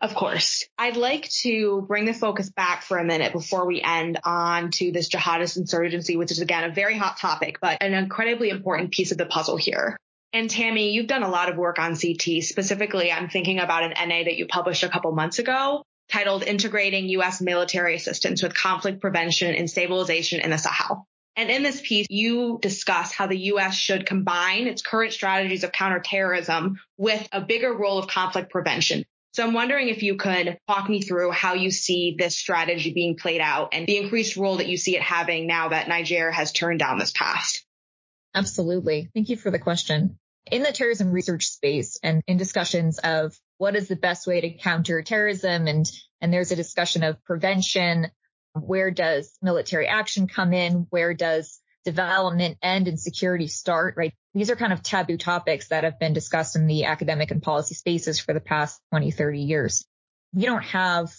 Of 0.00 0.14
course. 0.14 0.66
I'd 0.76 0.96
like 0.96 1.28
to 1.42 1.84
bring 1.88 2.04
the 2.04 2.12
focus 2.12 2.50
back 2.50 2.82
for 2.82 2.98
a 2.98 3.04
minute 3.04 3.32
before 3.32 3.66
we 3.66 3.80
end 3.80 4.20
on 4.24 4.70
to 4.72 4.92
this 4.92 5.08
jihadist 5.08 5.56
insurgency, 5.56 6.16
which 6.16 6.30
is 6.30 6.40
again 6.40 6.64
a 6.64 6.74
very 6.74 6.98
hot 6.98 7.18
topic, 7.18 7.58
but 7.60 7.82
an 7.82 7.94
incredibly 7.94 8.50
important 8.50 8.90
piece 8.90 9.12
of 9.12 9.18
the 9.18 9.26
puzzle 9.26 9.56
here. 9.56 9.96
And 10.34 10.50
Tammy, 10.50 10.90
you've 10.90 11.06
done 11.06 11.22
a 11.22 11.30
lot 11.30 11.48
of 11.48 11.56
work 11.56 11.78
on 11.78 11.96
CT. 11.96 12.42
Specifically, 12.42 13.12
I'm 13.12 13.28
thinking 13.28 13.60
about 13.60 13.84
an 13.84 14.08
NA 14.08 14.24
that 14.24 14.36
you 14.36 14.46
published 14.46 14.82
a 14.82 14.88
couple 14.88 15.12
months 15.12 15.38
ago 15.38 15.84
titled 16.10 16.42
Integrating 16.42 17.08
U.S. 17.10 17.40
Military 17.40 17.94
Assistance 17.94 18.42
with 18.42 18.54
Conflict 18.54 19.00
Prevention 19.00 19.54
and 19.54 19.70
Stabilization 19.70 20.40
in 20.40 20.50
the 20.50 20.58
Sahel. 20.58 21.06
And 21.36 21.50
in 21.50 21.62
this 21.62 21.80
piece, 21.80 22.06
you 22.10 22.58
discuss 22.60 23.12
how 23.12 23.26
the 23.26 23.38
U.S. 23.38 23.74
should 23.74 24.06
combine 24.06 24.66
its 24.66 24.82
current 24.82 25.12
strategies 25.12 25.64
of 25.64 25.72
counterterrorism 25.72 26.78
with 26.96 27.26
a 27.32 27.40
bigger 27.40 27.72
role 27.72 27.98
of 27.98 28.06
conflict 28.06 28.50
prevention. 28.50 29.04
So 29.34 29.42
I'm 29.42 29.52
wondering 29.52 29.88
if 29.88 30.04
you 30.04 30.14
could 30.14 30.58
talk 30.68 30.88
me 30.88 31.02
through 31.02 31.32
how 31.32 31.54
you 31.54 31.72
see 31.72 32.14
this 32.16 32.36
strategy 32.36 32.92
being 32.94 33.16
played 33.16 33.40
out 33.40 33.70
and 33.72 33.84
the 33.84 33.96
increased 33.96 34.36
role 34.36 34.58
that 34.58 34.68
you 34.68 34.76
see 34.76 34.94
it 34.94 35.02
having 35.02 35.48
now 35.48 35.70
that 35.70 35.88
Niger 35.88 36.30
has 36.30 36.52
turned 36.52 36.78
down 36.78 37.00
this 37.00 37.10
path. 37.10 37.50
Absolutely. 38.32 39.10
Thank 39.12 39.30
you 39.30 39.36
for 39.36 39.50
the 39.50 39.58
question. 39.58 40.20
In 40.52 40.62
the 40.62 40.70
terrorism 40.70 41.10
research 41.10 41.46
space 41.46 41.98
and 42.00 42.22
in 42.28 42.36
discussions 42.36 43.00
of 43.00 43.36
what 43.58 43.74
is 43.74 43.88
the 43.88 43.96
best 43.96 44.28
way 44.28 44.40
to 44.40 44.50
counter 44.50 45.02
terrorism 45.02 45.66
and, 45.66 45.84
and 46.20 46.32
there's 46.32 46.52
a 46.52 46.56
discussion 46.56 47.02
of 47.02 47.22
prevention, 47.24 48.12
where 48.52 48.92
does 48.92 49.36
military 49.42 49.88
action 49.88 50.28
come 50.28 50.52
in? 50.52 50.86
Where 50.90 51.12
does 51.12 51.58
development 51.84 52.58
end 52.62 52.88
and 52.88 52.98
security 52.98 53.46
start, 53.46 53.94
right? 53.96 54.12
These 54.34 54.50
are 54.50 54.56
kind 54.56 54.72
of 54.72 54.82
taboo 54.82 55.16
topics 55.16 55.68
that 55.68 55.84
have 55.84 55.98
been 55.98 56.12
discussed 56.12 56.56
in 56.56 56.66
the 56.66 56.84
academic 56.84 57.30
and 57.30 57.42
policy 57.42 57.74
spaces 57.74 58.18
for 58.18 58.32
the 58.32 58.40
past 58.40 58.80
20, 58.90 59.10
30 59.10 59.40
years. 59.40 59.86
We 60.32 60.44
don't 60.44 60.64
have 60.64 61.12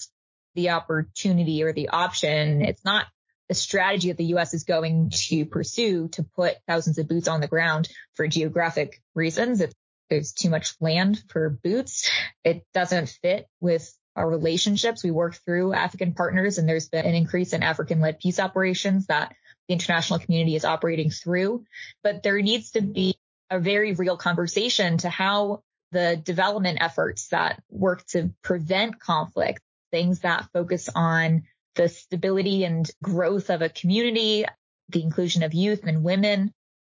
the 0.55 0.71
opportunity 0.71 1.63
or 1.63 1.73
the 1.73 1.89
option. 1.89 2.61
It's 2.61 2.83
not 2.83 3.05
the 3.47 3.55
strategy 3.55 4.09
that 4.09 4.17
the 4.17 4.25
U.S. 4.25 4.53
is 4.53 4.63
going 4.63 5.11
to 5.11 5.45
pursue 5.45 6.07
to 6.09 6.23
put 6.23 6.55
thousands 6.67 6.97
of 6.97 7.07
boots 7.07 7.27
on 7.27 7.41
the 7.41 7.47
ground 7.47 7.87
for 8.15 8.27
geographic 8.27 9.01
reasons. 9.13 9.61
It's, 9.61 9.73
there's 10.09 10.33
too 10.33 10.49
much 10.49 10.75
land 10.79 11.23
for 11.29 11.49
boots. 11.49 12.09
It 12.43 12.65
doesn't 12.73 13.09
fit 13.21 13.47
with 13.59 13.91
our 14.15 14.27
relationships. 14.27 15.03
We 15.03 15.11
work 15.11 15.35
through 15.45 15.73
African 15.73 16.13
partners 16.13 16.57
and 16.57 16.67
there's 16.67 16.89
been 16.89 17.05
an 17.05 17.15
increase 17.15 17.53
in 17.53 17.63
African 17.63 17.99
led 17.99 18.19
peace 18.19 18.39
operations 18.39 19.07
that 19.07 19.35
the 19.67 19.73
international 19.73 20.19
community 20.19 20.55
is 20.55 20.65
operating 20.65 21.09
through. 21.09 21.65
But 22.03 22.23
there 22.23 22.41
needs 22.41 22.71
to 22.71 22.81
be 22.81 23.15
a 23.49 23.59
very 23.59 23.93
real 23.93 24.17
conversation 24.17 24.97
to 24.99 25.09
how 25.09 25.63
the 25.91 26.17
development 26.17 26.79
efforts 26.81 27.29
that 27.29 27.61
work 27.69 28.05
to 28.07 28.31
prevent 28.41 28.99
conflict, 28.99 29.61
things 29.91 30.19
that 30.21 30.49
focus 30.51 30.89
on 30.93 31.43
the 31.75 31.89
stability 31.89 32.63
and 32.63 32.89
growth 33.03 33.49
of 33.49 33.61
a 33.61 33.69
community, 33.69 34.45
the 34.89 35.03
inclusion 35.03 35.43
of 35.43 35.53
youth 35.53 35.83
and 35.85 36.03
women, 36.03 36.51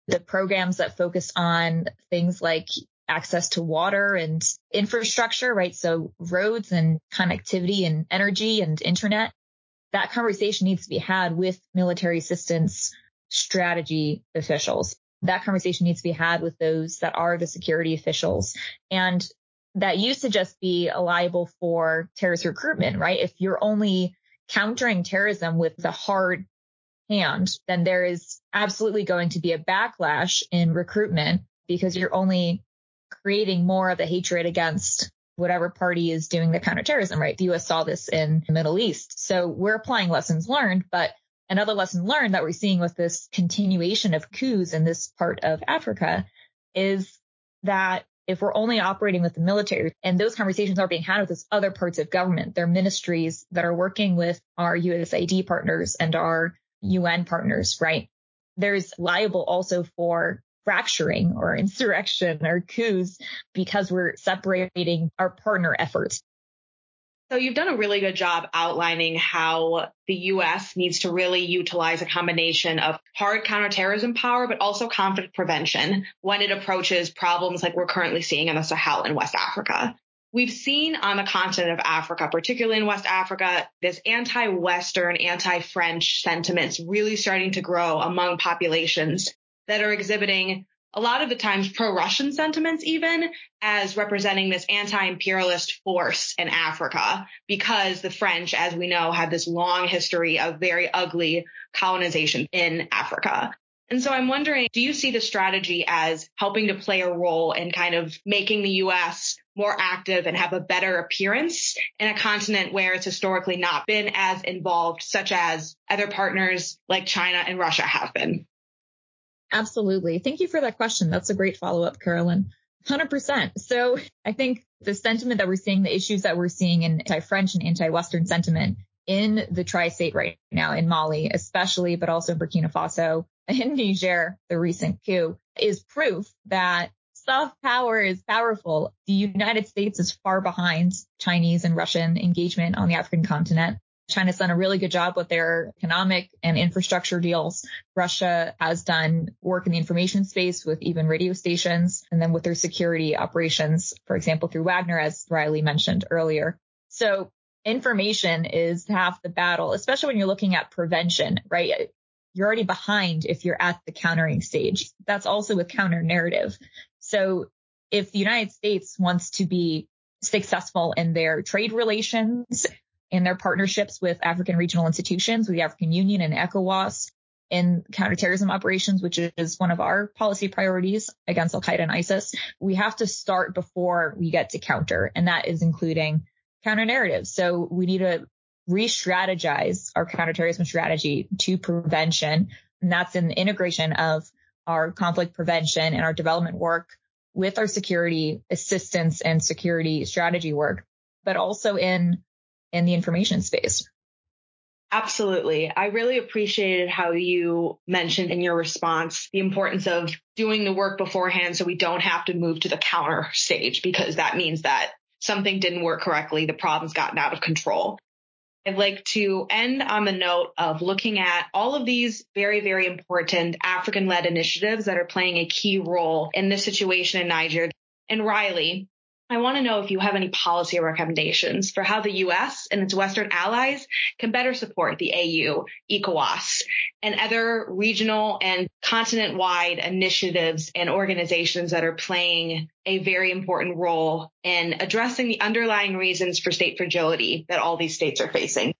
the 0.08 0.20
programs 0.20 0.78
that 0.78 0.96
focus 0.96 1.32
on 1.36 1.86
things 2.10 2.42
like 2.42 2.68
access 3.08 3.50
to 3.50 3.62
water 3.62 4.14
and 4.14 4.42
infrastructure, 4.72 5.52
right? 5.52 5.74
So 5.74 6.12
roads 6.18 6.72
and 6.72 6.98
connectivity 7.12 7.86
and 7.86 8.06
energy 8.10 8.60
and 8.60 8.80
internet. 8.80 9.32
That 9.92 10.12
conversation 10.12 10.66
needs 10.66 10.84
to 10.84 10.88
be 10.88 10.98
had 10.98 11.36
with 11.36 11.60
military 11.74 12.18
assistance 12.18 12.92
strategy 13.28 14.22
officials. 14.34 14.96
That 15.22 15.44
conversation 15.44 15.84
needs 15.84 16.00
to 16.00 16.08
be 16.08 16.12
had 16.12 16.42
with 16.42 16.58
those 16.58 16.98
that 16.98 17.14
are 17.16 17.38
the 17.38 17.46
security 17.46 17.94
officials. 17.94 18.56
And 18.90 19.26
that 19.74 19.98
used 19.98 20.22
to 20.22 20.28
just 20.28 20.60
be 20.60 20.90
liable 20.94 21.50
for 21.60 22.10
terrorist 22.16 22.44
recruitment, 22.44 22.98
right? 22.98 23.20
If 23.20 23.32
you're 23.38 23.62
only 23.62 24.14
countering 24.48 25.02
terrorism 25.02 25.56
with 25.56 25.76
the 25.76 25.90
hard 25.90 26.46
hand, 27.08 27.50
then 27.68 27.84
there 27.84 28.04
is 28.04 28.40
absolutely 28.52 29.04
going 29.04 29.30
to 29.30 29.40
be 29.40 29.52
a 29.52 29.58
backlash 29.58 30.42
in 30.50 30.74
recruitment 30.74 31.42
because 31.68 31.96
you're 31.96 32.14
only 32.14 32.62
creating 33.22 33.64
more 33.64 33.90
of 33.90 33.98
the 33.98 34.06
hatred 34.06 34.46
against 34.46 35.10
whatever 35.36 35.70
party 35.70 36.10
is 36.10 36.28
doing 36.28 36.52
the 36.52 36.60
counterterrorism, 36.60 37.20
right? 37.20 37.36
The 37.36 37.50
US 37.50 37.66
saw 37.66 37.84
this 37.84 38.08
in 38.08 38.42
the 38.46 38.52
Middle 38.52 38.78
East. 38.78 39.18
So 39.24 39.46
we're 39.48 39.74
applying 39.74 40.08
lessons 40.08 40.48
learned, 40.48 40.84
but 40.90 41.12
another 41.48 41.74
lesson 41.74 42.04
learned 42.04 42.34
that 42.34 42.42
we're 42.42 42.52
seeing 42.52 42.80
with 42.80 42.94
this 42.94 43.28
continuation 43.32 44.14
of 44.14 44.30
coups 44.30 44.72
in 44.72 44.84
this 44.84 45.08
part 45.18 45.40
of 45.42 45.62
Africa 45.66 46.26
is 46.74 47.18
that 47.62 48.04
if 48.26 48.40
we're 48.40 48.54
only 48.54 48.78
operating 48.78 49.22
with 49.22 49.34
the 49.34 49.40
military 49.40 49.92
and 50.02 50.18
those 50.18 50.34
conversations 50.34 50.78
are 50.78 50.88
being 50.88 51.02
had 51.02 51.20
with 51.20 51.28
those 51.28 51.46
other 51.50 51.70
parts 51.70 51.98
of 51.98 52.10
government, 52.10 52.54
their 52.54 52.66
ministries 52.66 53.44
that 53.50 53.64
are 53.64 53.74
working 53.74 54.16
with 54.16 54.40
our 54.56 54.76
USAID 54.76 55.46
partners 55.46 55.96
and 55.96 56.14
our 56.14 56.54
UN 56.82 57.24
partners, 57.24 57.78
right? 57.80 58.08
There's 58.56 58.92
liable 58.98 59.42
also 59.42 59.84
for 59.96 60.42
fracturing 60.64 61.34
or 61.36 61.56
insurrection 61.56 62.44
or 62.46 62.60
coups 62.60 63.18
because 63.54 63.90
we're 63.90 64.16
separating 64.16 65.10
our 65.18 65.30
partner 65.30 65.74
efforts. 65.78 66.22
So 67.32 67.38
you've 67.38 67.54
done 67.54 67.68
a 67.68 67.78
really 67.78 68.00
good 68.00 68.14
job 68.14 68.50
outlining 68.52 69.16
how 69.16 69.88
the 70.06 70.14
U.S. 70.14 70.76
needs 70.76 70.98
to 70.98 71.10
really 71.10 71.46
utilize 71.46 72.02
a 72.02 72.06
combination 72.06 72.78
of 72.78 73.00
hard 73.16 73.44
counterterrorism 73.44 74.12
power, 74.12 74.46
but 74.46 74.60
also 74.60 74.86
conflict 74.86 75.34
prevention 75.34 76.04
when 76.20 76.42
it 76.42 76.50
approaches 76.50 77.08
problems 77.08 77.62
like 77.62 77.74
we're 77.74 77.86
currently 77.86 78.20
seeing 78.20 78.48
in 78.48 78.56
the 78.56 78.62
Sahel 78.62 79.04
in 79.04 79.14
West 79.14 79.34
Africa. 79.34 79.96
We've 80.34 80.50
seen 80.50 80.94
on 80.94 81.16
the 81.16 81.24
continent 81.24 81.72
of 81.72 81.80
Africa, 81.82 82.28
particularly 82.30 82.78
in 82.78 82.86
West 82.86 83.06
Africa, 83.06 83.66
this 83.80 83.98
anti-Western, 84.04 85.16
anti-French 85.16 86.20
sentiments 86.20 86.80
really 86.80 87.16
starting 87.16 87.52
to 87.52 87.62
grow 87.62 88.00
among 88.00 88.36
populations 88.36 89.32
that 89.72 89.82
are 89.82 89.92
exhibiting 89.92 90.66
a 90.92 91.00
lot 91.00 91.22
of 91.22 91.30
the 91.30 91.34
times 91.34 91.72
pro-Russian 91.72 92.32
sentiments 92.32 92.84
even 92.84 93.30
as 93.62 93.96
representing 93.96 94.50
this 94.50 94.66
anti-imperialist 94.68 95.80
force 95.82 96.34
in 96.36 96.48
Africa 96.48 97.26
because 97.48 98.02
the 98.02 98.10
French, 98.10 98.52
as 98.52 98.74
we 98.74 98.86
know, 98.86 99.10
had 99.10 99.30
this 99.30 99.48
long 99.48 99.88
history 99.88 100.38
of 100.38 100.60
very 100.60 100.92
ugly 100.92 101.46
colonization 101.72 102.46
in 102.52 102.88
Africa. 102.92 103.54
And 103.88 104.02
so 104.02 104.10
I'm 104.10 104.28
wondering, 104.28 104.68
do 104.74 104.82
you 104.82 104.92
see 104.92 105.10
the 105.10 105.20
strategy 105.22 105.86
as 105.88 106.28
helping 106.36 106.68
to 106.68 106.74
play 106.74 107.00
a 107.00 107.12
role 107.12 107.52
in 107.52 107.72
kind 107.72 107.94
of 107.94 108.14
making 108.26 108.62
the 108.62 108.70
U.S. 108.70 109.36
more 109.56 109.74
active 109.78 110.26
and 110.26 110.36
have 110.36 110.52
a 110.52 110.60
better 110.60 110.98
appearance 110.98 111.76
in 111.98 112.08
a 112.08 112.18
continent 112.18 112.74
where 112.74 112.92
it's 112.92 113.06
historically 113.06 113.56
not 113.56 113.86
been 113.86 114.10
as 114.14 114.42
involved, 114.42 115.02
such 115.02 115.32
as 115.32 115.76
other 115.88 116.08
partners 116.08 116.78
like 116.90 117.06
China 117.06 117.38
and 117.38 117.58
Russia 117.58 117.82
have 117.82 118.12
been? 118.12 118.46
Absolutely. 119.52 120.18
Thank 120.18 120.40
you 120.40 120.48
for 120.48 120.60
that 120.60 120.76
question. 120.76 121.10
That's 121.10 121.30
a 121.30 121.34
great 121.34 121.58
follow 121.58 121.82
up, 121.82 122.00
Carolyn. 122.00 122.50
100%. 122.86 123.52
So 123.58 123.98
I 124.24 124.32
think 124.32 124.64
the 124.80 124.94
sentiment 124.94 125.38
that 125.38 125.46
we're 125.46 125.56
seeing, 125.56 125.82
the 125.82 125.94
issues 125.94 126.22
that 126.22 126.36
we're 126.36 126.48
seeing 126.48 126.82
in 126.82 127.00
anti-French 127.00 127.54
and 127.54 127.64
anti-Western 127.64 128.26
sentiment 128.26 128.78
in 129.06 129.46
the 129.50 129.64
tri-state 129.64 130.14
right 130.14 130.38
now 130.50 130.72
in 130.72 130.88
Mali, 130.88 131.30
especially, 131.32 131.96
but 131.96 132.08
also 132.08 132.34
Burkina 132.34 132.72
Faso 132.72 133.26
and 133.48 133.76
Niger, 133.76 134.38
the 134.48 134.58
recent 134.58 135.00
coup 135.04 135.36
is 135.60 135.82
proof 135.82 136.32
that 136.46 136.90
soft 137.14 137.60
power 137.62 138.00
is 138.00 138.22
powerful. 138.22 138.92
The 139.06 139.12
United 139.12 139.68
States 139.68 140.00
is 140.00 140.12
far 140.24 140.40
behind 140.40 140.92
Chinese 141.20 141.64
and 141.64 141.76
Russian 141.76 142.16
engagement 142.16 142.76
on 142.76 142.88
the 142.88 142.94
African 142.94 143.24
continent. 143.24 143.78
China's 144.08 144.38
done 144.38 144.50
a 144.50 144.56
really 144.56 144.78
good 144.78 144.90
job 144.90 145.16
with 145.16 145.28
their 145.28 145.72
economic 145.78 146.30
and 146.42 146.58
infrastructure 146.58 147.20
deals. 147.20 147.66
Russia 147.96 148.54
has 148.60 148.84
done 148.84 149.28
work 149.40 149.66
in 149.66 149.72
the 149.72 149.78
information 149.78 150.24
space 150.24 150.64
with 150.64 150.82
even 150.82 151.06
radio 151.06 151.32
stations 151.32 152.04
and 152.10 152.20
then 152.20 152.32
with 152.32 152.42
their 152.42 152.54
security 152.54 153.16
operations, 153.16 153.94
for 154.06 154.16
example, 154.16 154.48
through 154.48 154.64
Wagner, 154.64 154.98
as 154.98 155.26
Riley 155.30 155.62
mentioned 155.62 156.04
earlier. 156.10 156.58
So 156.88 157.30
information 157.64 158.44
is 158.44 158.86
half 158.86 159.22
the 159.22 159.28
battle, 159.28 159.72
especially 159.72 160.08
when 160.08 160.18
you're 160.18 160.26
looking 160.26 160.54
at 160.54 160.70
prevention, 160.70 161.40
right? 161.48 161.90
You're 162.34 162.46
already 162.46 162.64
behind 162.64 163.24
if 163.24 163.44
you're 163.44 163.60
at 163.60 163.80
the 163.86 163.92
countering 163.92 164.40
stage. 164.40 164.90
That's 165.06 165.26
also 165.26 165.56
with 165.56 165.68
counter 165.68 166.02
narrative. 166.02 166.58
So 166.98 167.46
if 167.90 168.10
the 168.10 168.18
United 168.18 168.52
States 168.52 168.98
wants 168.98 169.30
to 169.32 169.46
be 169.46 169.86
successful 170.22 170.92
in 170.96 171.12
their 171.12 171.42
trade 171.42 171.72
relations 171.72 172.66
in 173.12 173.22
their 173.22 173.36
partnerships 173.36 174.00
with 174.00 174.18
African 174.22 174.56
regional 174.56 174.86
institutions, 174.86 175.46
with 175.46 175.54
the 175.54 175.62
African 175.62 175.92
Union 175.92 176.22
and 176.22 176.32
ECOWAS 176.32 177.12
in 177.50 177.84
counterterrorism 177.92 178.50
operations, 178.50 179.02
which 179.02 179.18
is 179.18 179.60
one 179.60 179.70
of 179.70 179.78
our 179.78 180.06
policy 180.06 180.48
priorities 180.48 181.10
against 181.28 181.54
Al 181.54 181.60
Qaeda 181.60 181.82
and 181.82 181.92
ISIS. 181.92 182.34
We 182.58 182.76
have 182.76 182.96
to 182.96 183.06
start 183.06 183.54
before 183.54 184.14
we 184.18 184.30
get 184.30 184.50
to 184.50 184.58
counter, 184.58 185.12
and 185.14 185.28
that 185.28 185.46
is 185.46 185.60
including 185.60 186.24
counter 186.64 186.86
narratives. 186.86 187.30
So 187.30 187.68
we 187.70 187.84
need 187.84 187.98
to 187.98 188.26
re-strategize 188.66 189.90
our 189.94 190.06
counterterrorism 190.06 190.64
strategy 190.64 191.28
to 191.40 191.58
prevention. 191.58 192.48
And 192.80 192.90
that's 192.90 193.14
in 193.14 193.28
the 193.28 193.38
integration 193.38 193.92
of 193.92 194.24
our 194.66 194.90
conflict 194.90 195.34
prevention 195.34 195.92
and 195.92 196.02
our 196.02 196.14
development 196.14 196.56
work 196.56 196.88
with 197.34 197.58
our 197.58 197.66
security 197.66 198.42
assistance 198.48 199.20
and 199.20 199.42
security 199.44 200.06
strategy 200.06 200.54
work, 200.54 200.86
but 201.24 201.36
also 201.36 201.76
in 201.76 202.22
in 202.72 202.84
the 202.84 202.94
information 202.94 203.42
space. 203.42 203.88
Absolutely. 204.90 205.72
I 205.74 205.86
really 205.86 206.18
appreciated 206.18 206.90
how 206.90 207.12
you 207.12 207.78
mentioned 207.86 208.30
in 208.30 208.42
your 208.42 208.54
response 208.54 209.30
the 209.32 209.38
importance 209.38 209.86
of 209.86 210.10
doing 210.36 210.64
the 210.64 210.72
work 210.72 210.98
beforehand 210.98 211.56
so 211.56 211.64
we 211.64 211.76
don't 211.76 212.02
have 212.02 212.26
to 212.26 212.34
move 212.34 212.60
to 212.60 212.68
the 212.68 212.76
counter 212.76 213.28
stage 213.32 213.80
because 213.80 214.16
that 214.16 214.36
means 214.36 214.62
that 214.62 214.92
something 215.18 215.60
didn't 215.60 215.82
work 215.82 216.02
correctly, 216.02 216.44
the 216.44 216.52
problem's 216.52 216.92
gotten 216.92 217.16
out 217.16 217.32
of 217.32 217.40
control. 217.40 217.98
I'd 218.66 218.76
like 218.76 219.02
to 219.06 219.46
end 219.50 219.82
on 219.82 220.04
the 220.04 220.12
note 220.12 220.52
of 220.58 220.82
looking 220.82 221.18
at 221.18 221.46
all 221.54 221.74
of 221.74 221.86
these 221.86 222.24
very, 222.34 222.60
very 222.60 222.86
important 222.86 223.56
African 223.64 224.06
led 224.06 224.26
initiatives 224.26 224.84
that 224.84 224.98
are 224.98 225.06
playing 225.06 225.38
a 225.38 225.46
key 225.46 225.78
role 225.78 226.30
in 226.34 226.48
this 226.48 226.64
situation 226.64 227.22
in 227.22 227.28
Niger. 227.28 227.70
And 228.08 228.24
Riley, 228.24 228.88
I 229.32 229.38
want 229.38 229.56
to 229.56 229.62
know 229.62 229.80
if 229.80 229.90
you 229.90 229.98
have 229.98 230.14
any 230.14 230.28
policy 230.28 230.78
recommendations 230.78 231.70
for 231.70 231.82
how 231.82 232.00
the 232.00 232.12
U.S. 232.18 232.68
and 232.70 232.82
its 232.82 232.94
Western 232.94 233.28
allies 233.30 233.86
can 234.18 234.30
better 234.30 234.52
support 234.52 234.98
the 234.98 235.12
AU, 235.14 235.64
ECOWAS, 235.90 236.62
and 237.02 237.14
other 237.18 237.66
regional 237.68 238.38
and 238.42 238.68
continent 238.82 239.36
wide 239.36 239.78
initiatives 239.78 240.70
and 240.74 240.90
organizations 240.90 241.70
that 241.70 241.84
are 241.84 241.94
playing 241.94 242.68
a 242.84 242.98
very 242.98 243.30
important 243.30 243.76
role 243.76 244.30
in 244.42 244.74
addressing 244.80 245.28
the 245.28 245.40
underlying 245.40 245.96
reasons 245.96 246.38
for 246.38 246.50
state 246.50 246.76
fragility 246.76 247.46
that 247.48 247.60
all 247.60 247.76
these 247.76 247.94
states 247.94 248.20
are 248.20 248.30
facing. 248.30 248.74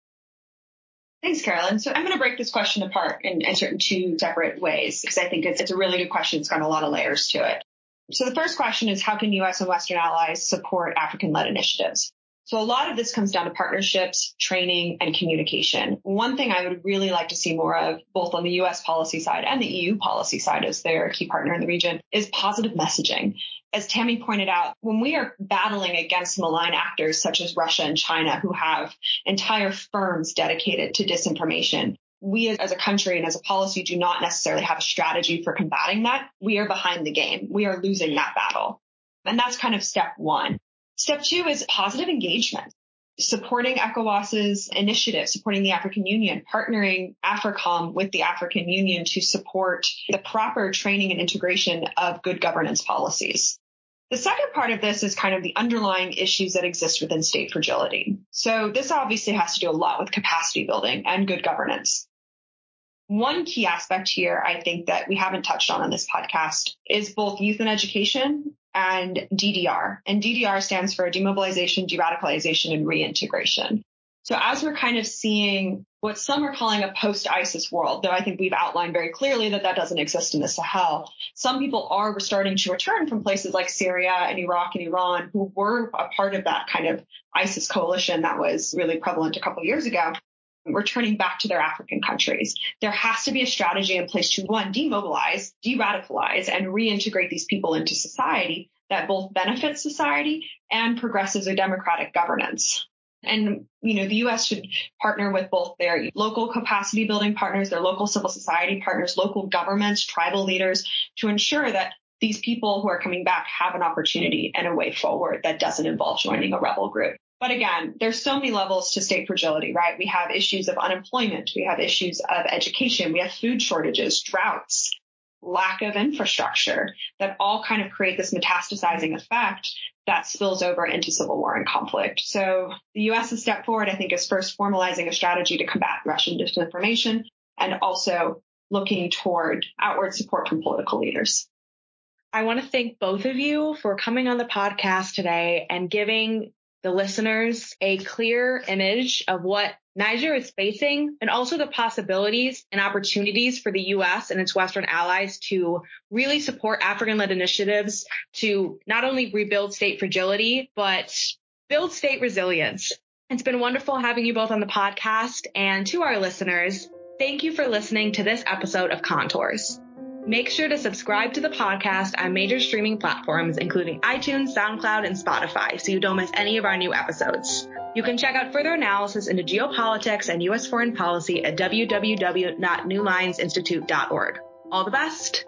Thanks, 1.22 1.42
Carolyn. 1.42 1.78
So 1.78 1.92
I'm 1.92 2.02
going 2.02 2.12
to 2.12 2.18
break 2.18 2.36
this 2.36 2.50
question 2.50 2.82
apart 2.82 3.20
and 3.24 3.44
answer 3.44 3.66
it 3.66 3.72
in 3.72 3.78
two 3.78 4.18
separate 4.18 4.60
ways 4.60 5.00
because 5.00 5.18
I 5.18 5.28
think 5.28 5.46
it's, 5.46 5.60
it's 5.60 5.70
a 5.70 5.76
really 5.76 5.98
good 5.98 6.10
question. 6.10 6.40
It's 6.40 6.48
got 6.48 6.62
a 6.62 6.68
lot 6.68 6.82
of 6.82 6.92
layers 6.92 7.28
to 7.28 7.48
it. 7.48 7.62
So 8.10 8.24
the 8.24 8.34
first 8.34 8.56
question 8.56 8.88
is 8.88 9.02
how 9.02 9.16
can 9.16 9.32
U.S. 9.34 9.60
and 9.60 9.68
Western 9.68 9.96
allies 9.96 10.48
support 10.48 10.94
African-led 10.96 11.46
initiatives? 11.46 12.12
So 12.44 12.60
a 12.60 12.64
lot 12.64 12.90
of 12.90 12.96
this 12.96 13.14
comes 13.14 13.30
down 13.30 13.44
to 13.44 13.52
partnerships, 13.52 14.34
training, 14.38 14.98
and 15.00 15.14
communication. 15.14 15.98
One 16.02 16.36
thing 16.36 16.50
I 16.50 16.66
would 16.66 16.84
really 16.84 17.10
like 17.10 17.28
to 17.28 17.36
see 17.36 17.54
more 17.56 17.76
of, 17.76 18.00
both 18.12 18.34
on 18.34 18.42
the 18.42 18.60
US 18.62 18.82
policy 18.82 19.20
side 19.20 19.44
and 19.44 19.62
the 19.62 19.66
EU 19.66 19.96
policy 19.96 20.40
side 20.40 20.64
as 20.64 20.82
their 20.82 21.08
key 21.10 21.28
partner 21.28 21.54
in 21.54 21.60
the 21.60 21.66
region, 21.68 22.00
is 22.10 22.26
positive 22.26 22.72
messaging. 22.72 23.36
As 23.72 23.86
Tammy 23.86 24.22
pointed 24.22 24.48
out, 24.48 24.74
when 24.80 25.00
we 25.00 25.14
are 25.14 25.34
battling 25.38 25.96
against 25.96 26.38
malign 26.38 26.74
actors 26.74 27.22
such 27.22 27.40
as 27.40 27.56
Russia 27.56 27.84
and 27.84 27.96
China, 27.96 28.38
who 28.40 28.52
have 28.52 28.94
entire 29.24 29.72
firms 29.72 30.34
dedicated 30.34 30.94
to 30.94 31.06
disinformation, 31.06 31.96
we 32.22 32.48
as 32.48 32.72
a 32.72 32.76
country 32.76 33.18
and 33.18 33.26
as 33.26 33.36
a 33.36 33.40
policy 33.40 33.82
do 33.82 33.98
not 33.98 34.22
necessarily 34.22 34.62
have 34.62 34.78
a 34.78 34.82
strategy 34.82 35.42
for 35.42 35.52
combating 35.52 36.04
that. 36.04 36.30
We 36.40 36.58
are 36.58 36.68
behind 36.68 37.04
the 37.04 37.10
game. 37.10 37.48
We 37.50 37.66
are 37.66 37.82
losing 37.82 38.14
that 38.14 38.34
battle. 38.34 38.80
And 39.24 39.38
that's 39.38 39.56
kind 39.56 39.74
of 39.74 39.82
step 39.82 40.14
one. 40.16 40.58
Step 40.96 41.22
two 41.22 41.46
is 41.48 41.64
positive 41.68 42.08
engagement, 42.08 42.72
supporting 43.18 43.76
ECOWAS's 43.76 44.70
initiative, 44.74 45.28
supporting 45.28 45.64
the 45.64 45.72
African 45.72 46.06
Union, 46.06 46.42
partnering 46.52 47.16
AFRICOM 47.24 47.92
with 47.92 48.12
the 48.12 48.22
African 48.22 48.68
Union 48.68 49.04
to 49.06 49.20
support 49.20 49.86
the 50.08 50.18
proper 50.18 50.70
training 50.70 51.10
and 51.10 51.20
integration 51.20 51.84
of 51.96 52.22
good 52.22 52.40
governance 52.40 52.82
policies. 52.82 53.58
The 54.10 54.18
second 54.18 54.52
part 54.52 54.70
of 54.70 54.80
this 54.80 55.02
is 55.02 55.14
kind 55.14 55.34
of 55.34 55.42
the 55.42 55.56
underlying 55.56 56.12
issues 56.12 56.52
that 56.52 56.64
exist 56.64 57.00
within 57.00 57.22
state 57.22 57.50
fragility. 57.50 58.18
So 58.30 58.70
this 58.70 58.90
obviously 58.90 59.32
has 59.32 59.54
to 59.54 59.60
do 59.60 59.70
a 59.70 59.72
lot 59.72 60.00
with 60.00 60.12
capacity 60.12 60.66
building 60.66 61.04
and 61.06 61.26
good 61.26 61.42
governance. 61.42 62.06
One 63.12 63.44
key 63.44 63.66
aspect 63.66 64.08
here, 64.08 64.42
I 64.42 64.62
think 64.62 64.86
that 64.86 65.06
we 65.06 65.16
haven't 65.16 65.42
touched 65.42 65.70
on 65.70 65.84
in 65.84 65.90
this 65.90 66.08
podcast 66.08 66.70
is 66.88 67.12
both 67.12 67.42
youth 67.42 67.60
and 67.60 67.68
education 67.68 68.54
and 68.72 69.28
DDR. 69.30 69.98
And 70.06 70.22
DDR 70.22 70.62
stands 70.62 70.94
for 70.94 71.10
demobilization, 71.10 71.86
de-radicalization, 71.86 72.72
and 72.72 72.86
reintegration. 72.86 73.84
So 74.22 74.34
as 74.40 74.62
we're 74.62 74.74
kind 74.74 74.96
of 74.96 75.06
seeing 75.06 75.84
what 76.00 76.16
some 76.16 76.42
are 76.42 76.54
calling 76.54 76.84
a 76.84 76.94
post-ISIS 76.98 77.70
world, 77.70 78.02
though 78.02 78.08
I 78.08 78.24
think 78.24 78.40
we've 78.40 78.54
outlined 78.54 78.94
very 78.94 79.10
clearly 79.10 79.50
that 79.50 79.64
that 79.64 79.76
doesn't 79.76 79.98
exist 79.98 80.34
in 80.34 80.40
the 80.40 80.48
Sahel, 80.48 81.12
some 81.34 81.58
people 81.58 81.88
are 81.90 82.18
starting 82.18 82.56
to 82.56 82.72
return 82.72 83.08
from 83.08 83.22
places 83.22 83.52
like 83.52 83.68
Syria 83.68 84.12
and 84.12 84.38
Iraq 84.38 84.74
and 84.74 84.86
Iran 84.86 85.28
who 85.34 85.52
were 85.54 85.90
a 85.92 86.08
part 86.16 86.34
of 86.34 86.44
that 86.44 86.68
kind 86.72 86.86
of 86.86 87.04
ISIS 87.34 87.68
coalition 87.68 88.22
that 88.22 88.38
was 88.38 88.74
really 88.74 88.96
prevalent 88.96 89.36
a 89.36 89.40
couple 89.40 89.62
years 89.64 89.84
ago 89.84 90.14
returning 90.66 91.16
back 91.16 91.40
to 91.40 91.48
their 91.48 91.60
African 91.60 92.00
countries. 92.00 92.54
There 92.80 92.90
has 92.90 93.24
to 93.24 93.32
be 93.32 93.42
a 93.42 93.46
strategy 93.46 93.96
in 93.96 94.06
place 94.06 94.30
to 94.34 94.42
one, 94.42 94.72
demobilize, 94.72 95.52
de-radicalize, 95.62 96.48
and 96.48 96.66
reintegrate 96.66 97.30
these 97.30 97.44
people 97.46 97.74
into 97.74 97.94
society 97.94 98.70
that 98.90 99.08
both 99.08 99.32
benefits 99.32 99.82
society 99.82 100.48
and 100.70 100.98
progresses 100.98 101.46
a 101.46 101.54
democratic 101.54 102.12
governance. 102.12 102.86
And, 103.24 103.66
you 103.80 103.94
know, 103.94 104.08
the 104.08 104.16
U.S. 104.16 104.46
should 104.46 104.66
partner 105.00 105.32
with 105.32 105.48
both 105.48 105.76
their 105.78 106.10
local 106.14 106.48
capacity 106.48 107.06
building 107.06 107.34
partners, 107.34 107.70
their 107.70 107.80
local 107.80 108.06
civil 108.06 108.28
society 108.28 108.82
partners, 108.84 109.16
local 109.16 109.46
governments, 109.46 110.04
tribal 110.04 110.44
leaders 110.44 110.88
to 111.18 111.28
ensure 111.28 111.70
that 111.70 111.92
these 112.20 112.38
people 112.40 112.82
who 112.82 112.88
are 112.88 113.00
coming 113.00 113.24
back 113.24 113.46
have 113.46 113.74
an 113.74 113.82
opportunity 113.82 114.52
and 114.54 114.66
a 114.66 114.74
way 114.74 114.92
forward 114.92 115.40
that 115.44 115.60
doesn't 115.60 115.86
involve 115.86 116.20
joining 116.20 116.52
a 116.52 116.58
rebel 116.58 116.88
group. 116.88 117.16
But 117.42 117.50
again, 117.50 117.96
there's 117.98 118.22
so 118.22 118.36
many 118.36 118.52
levels 118.52 118.92
to 118.92 119.00
state 119.00 119.26
fragility, 119.26 119.72
right? 119.72 119.98
We 119.98 120.06
have 120.06 120.30
issues 120.30 120.68
of 120.68 120.78
unemployment. 120.78 121.50
We 121.56 121.64
have 121.64 121.80
issues 121.80 122.20
of 122.20 122.46
education. 122.48 123.12
We 123.12 123.18
have 123.18 123.32
food 123.32 123.60
shortages, 123.60 124.22
droughts, 124.22 124.92
lack 125.42 125.82
of 125.82 125.96
infrastructure 125.96 126.94
that 127.18 127.34
all 127.40 127.64
kind 127.64 127.82
of 127.82 127.90
create 127.90 128.16
this 128.16 128.32
metastasizing 128.32 129.16
effect 129.16 129.72
that 130.06 130.28
spills 130.28 130.62
over 130.62 130.86
into 130.86 131.10
civil 131.10 131.36
war 131.36 131.56
and 131.56 131.66
conflict. 131.66 132.20
So 132.20 132.70
the 132.94 133.02
U.S. 133.06 133.36
step 133.40 133.66
forward, 133.66 133.88
I 133.88 133.96
think, 133.96 134.12
is 134.12 134.28
first 134.28 134.56
formalizing 134.56 135.08
a 135.08 135.12
strategy 135.12 135.58
to 135.58 135.66
combat 135.66 136.02
Russian 136.06 136.38
disinformation 136.38 137.24
and 137.58 137.74
also 137.82 138.40
looking 138.70 139.10
toward 139.10 139.66
outward 139.80 140.14
support 140.14 140.48
from 140.48 140.62
political 140.62 141.00
leaders. 141.00 141.48
I 142.32 142.44
want 142.44 142.60
to 142.60 142.66
thank 142.66 143.00
both 143.00 143.24
of 143.24 143.34
you 143.34 143.74
for 143.82 143.96
coming 143.96 144.28
on 144.28 144.38
the 144.38 144.44
podcast 144.44 145.14
today 145.14 145.66
and 145.68 145.90
giving 145.90 146.52
the 146.82 146.90
listeners 146.90 147.76
a 147.80 147.98
clear 147.98 148.62
image 148.66 149.24
of 149.28 149.42
what 149.42 149.72
Niger 149.94 150.34
is 150.34 150.50
facing 150.50 151.16
and 151.20 151.28
also 151.28 151.58
the 151.58 151.66
possibilities 151.66 152.64
and 152.72 152.80
opportunities 152.80 153.58
for 153.58 153.70
the 153.70 153.80
U.S. 153.88 154.30
and 154.30 154.40
its 154.40 154.54
Western 154.54 154.84
allies 154.86 155.38
to 155.40 155.82
really 156.10 156.40
support 156.40 156.80
African 156.82 157.18
led 157.18 157.30
initiatives 157.30 158.06
to 158.34 158.80
not 158.86 159.04
only 159.04 159.30
rebuild 159.32 159.74
state 159.74 159.98
fragility, 159.98 160.70
but 160.74 161.14
build 161.68 161.92
state 161.92 162.20
resilience. 162.20 162.92
It's 163.30 163.42
been 163.42 163.60
wonderful 163.60 163.98
having 163.98 164.26
you 164.26 164.34
both 164.34 164.50
on 164.50 164.60
the 164.60 164.66
podcast 164.66 165.46
and 165.54 165.86
to 165.88 166.02
our 166.02 166.18
listeners. 166.18 166.88
Thank 167.18 167.44
you 167.44 167.52
for 167.52 167.68
listening 167.68 168.12
to 168.12 168.24
this 168.24 168.42
episode 168.46 168.90
of 168.90 169.02
Contours. 169.02 169.78
Make 170.24 170.50
sure 170.50 170.68
to 170.68 170.78
subscribe 170.78 171.32
to 171.32 171.40
the 171.40 171.48
podcast 171.48 172.12
on 172.16 172.32
major 172.32 172.60
streaming 172.60 172.98
platforms, 172.98 173.58
including 173.58 174.00
iTunes, 174.02 174.54
SoundCloud, 174.54 175.04
and 175.04 175.16
Spotify, 175.16 175.80
so 175.80 175.90
you 175.90 175.98
don't 175.98 176.14
miss 176.14 176.30
any 176.34 176.58
of 176.58 176.64
our 176.64 176.76
new 176.76 176.94
episodes. 176.94 177.66
You 177.96 178.04
can 178.04 178.16
check 178.16 178.36
out 178.36 178.52
further 178.52 178.72
analysis 178.72 179.26
into 179.26 179.42
geopolitics 179.42 180.28
and 180.28 180.40
U.S. 180.44 180.68
foreign 180.68 180.94
policy 180.94 181.44
at 181.44 181.56
www.newlinesinstitute.org. 181.56 184.38
All 184.70 184.84
the 184.84 184.92
best. 184.92 185.44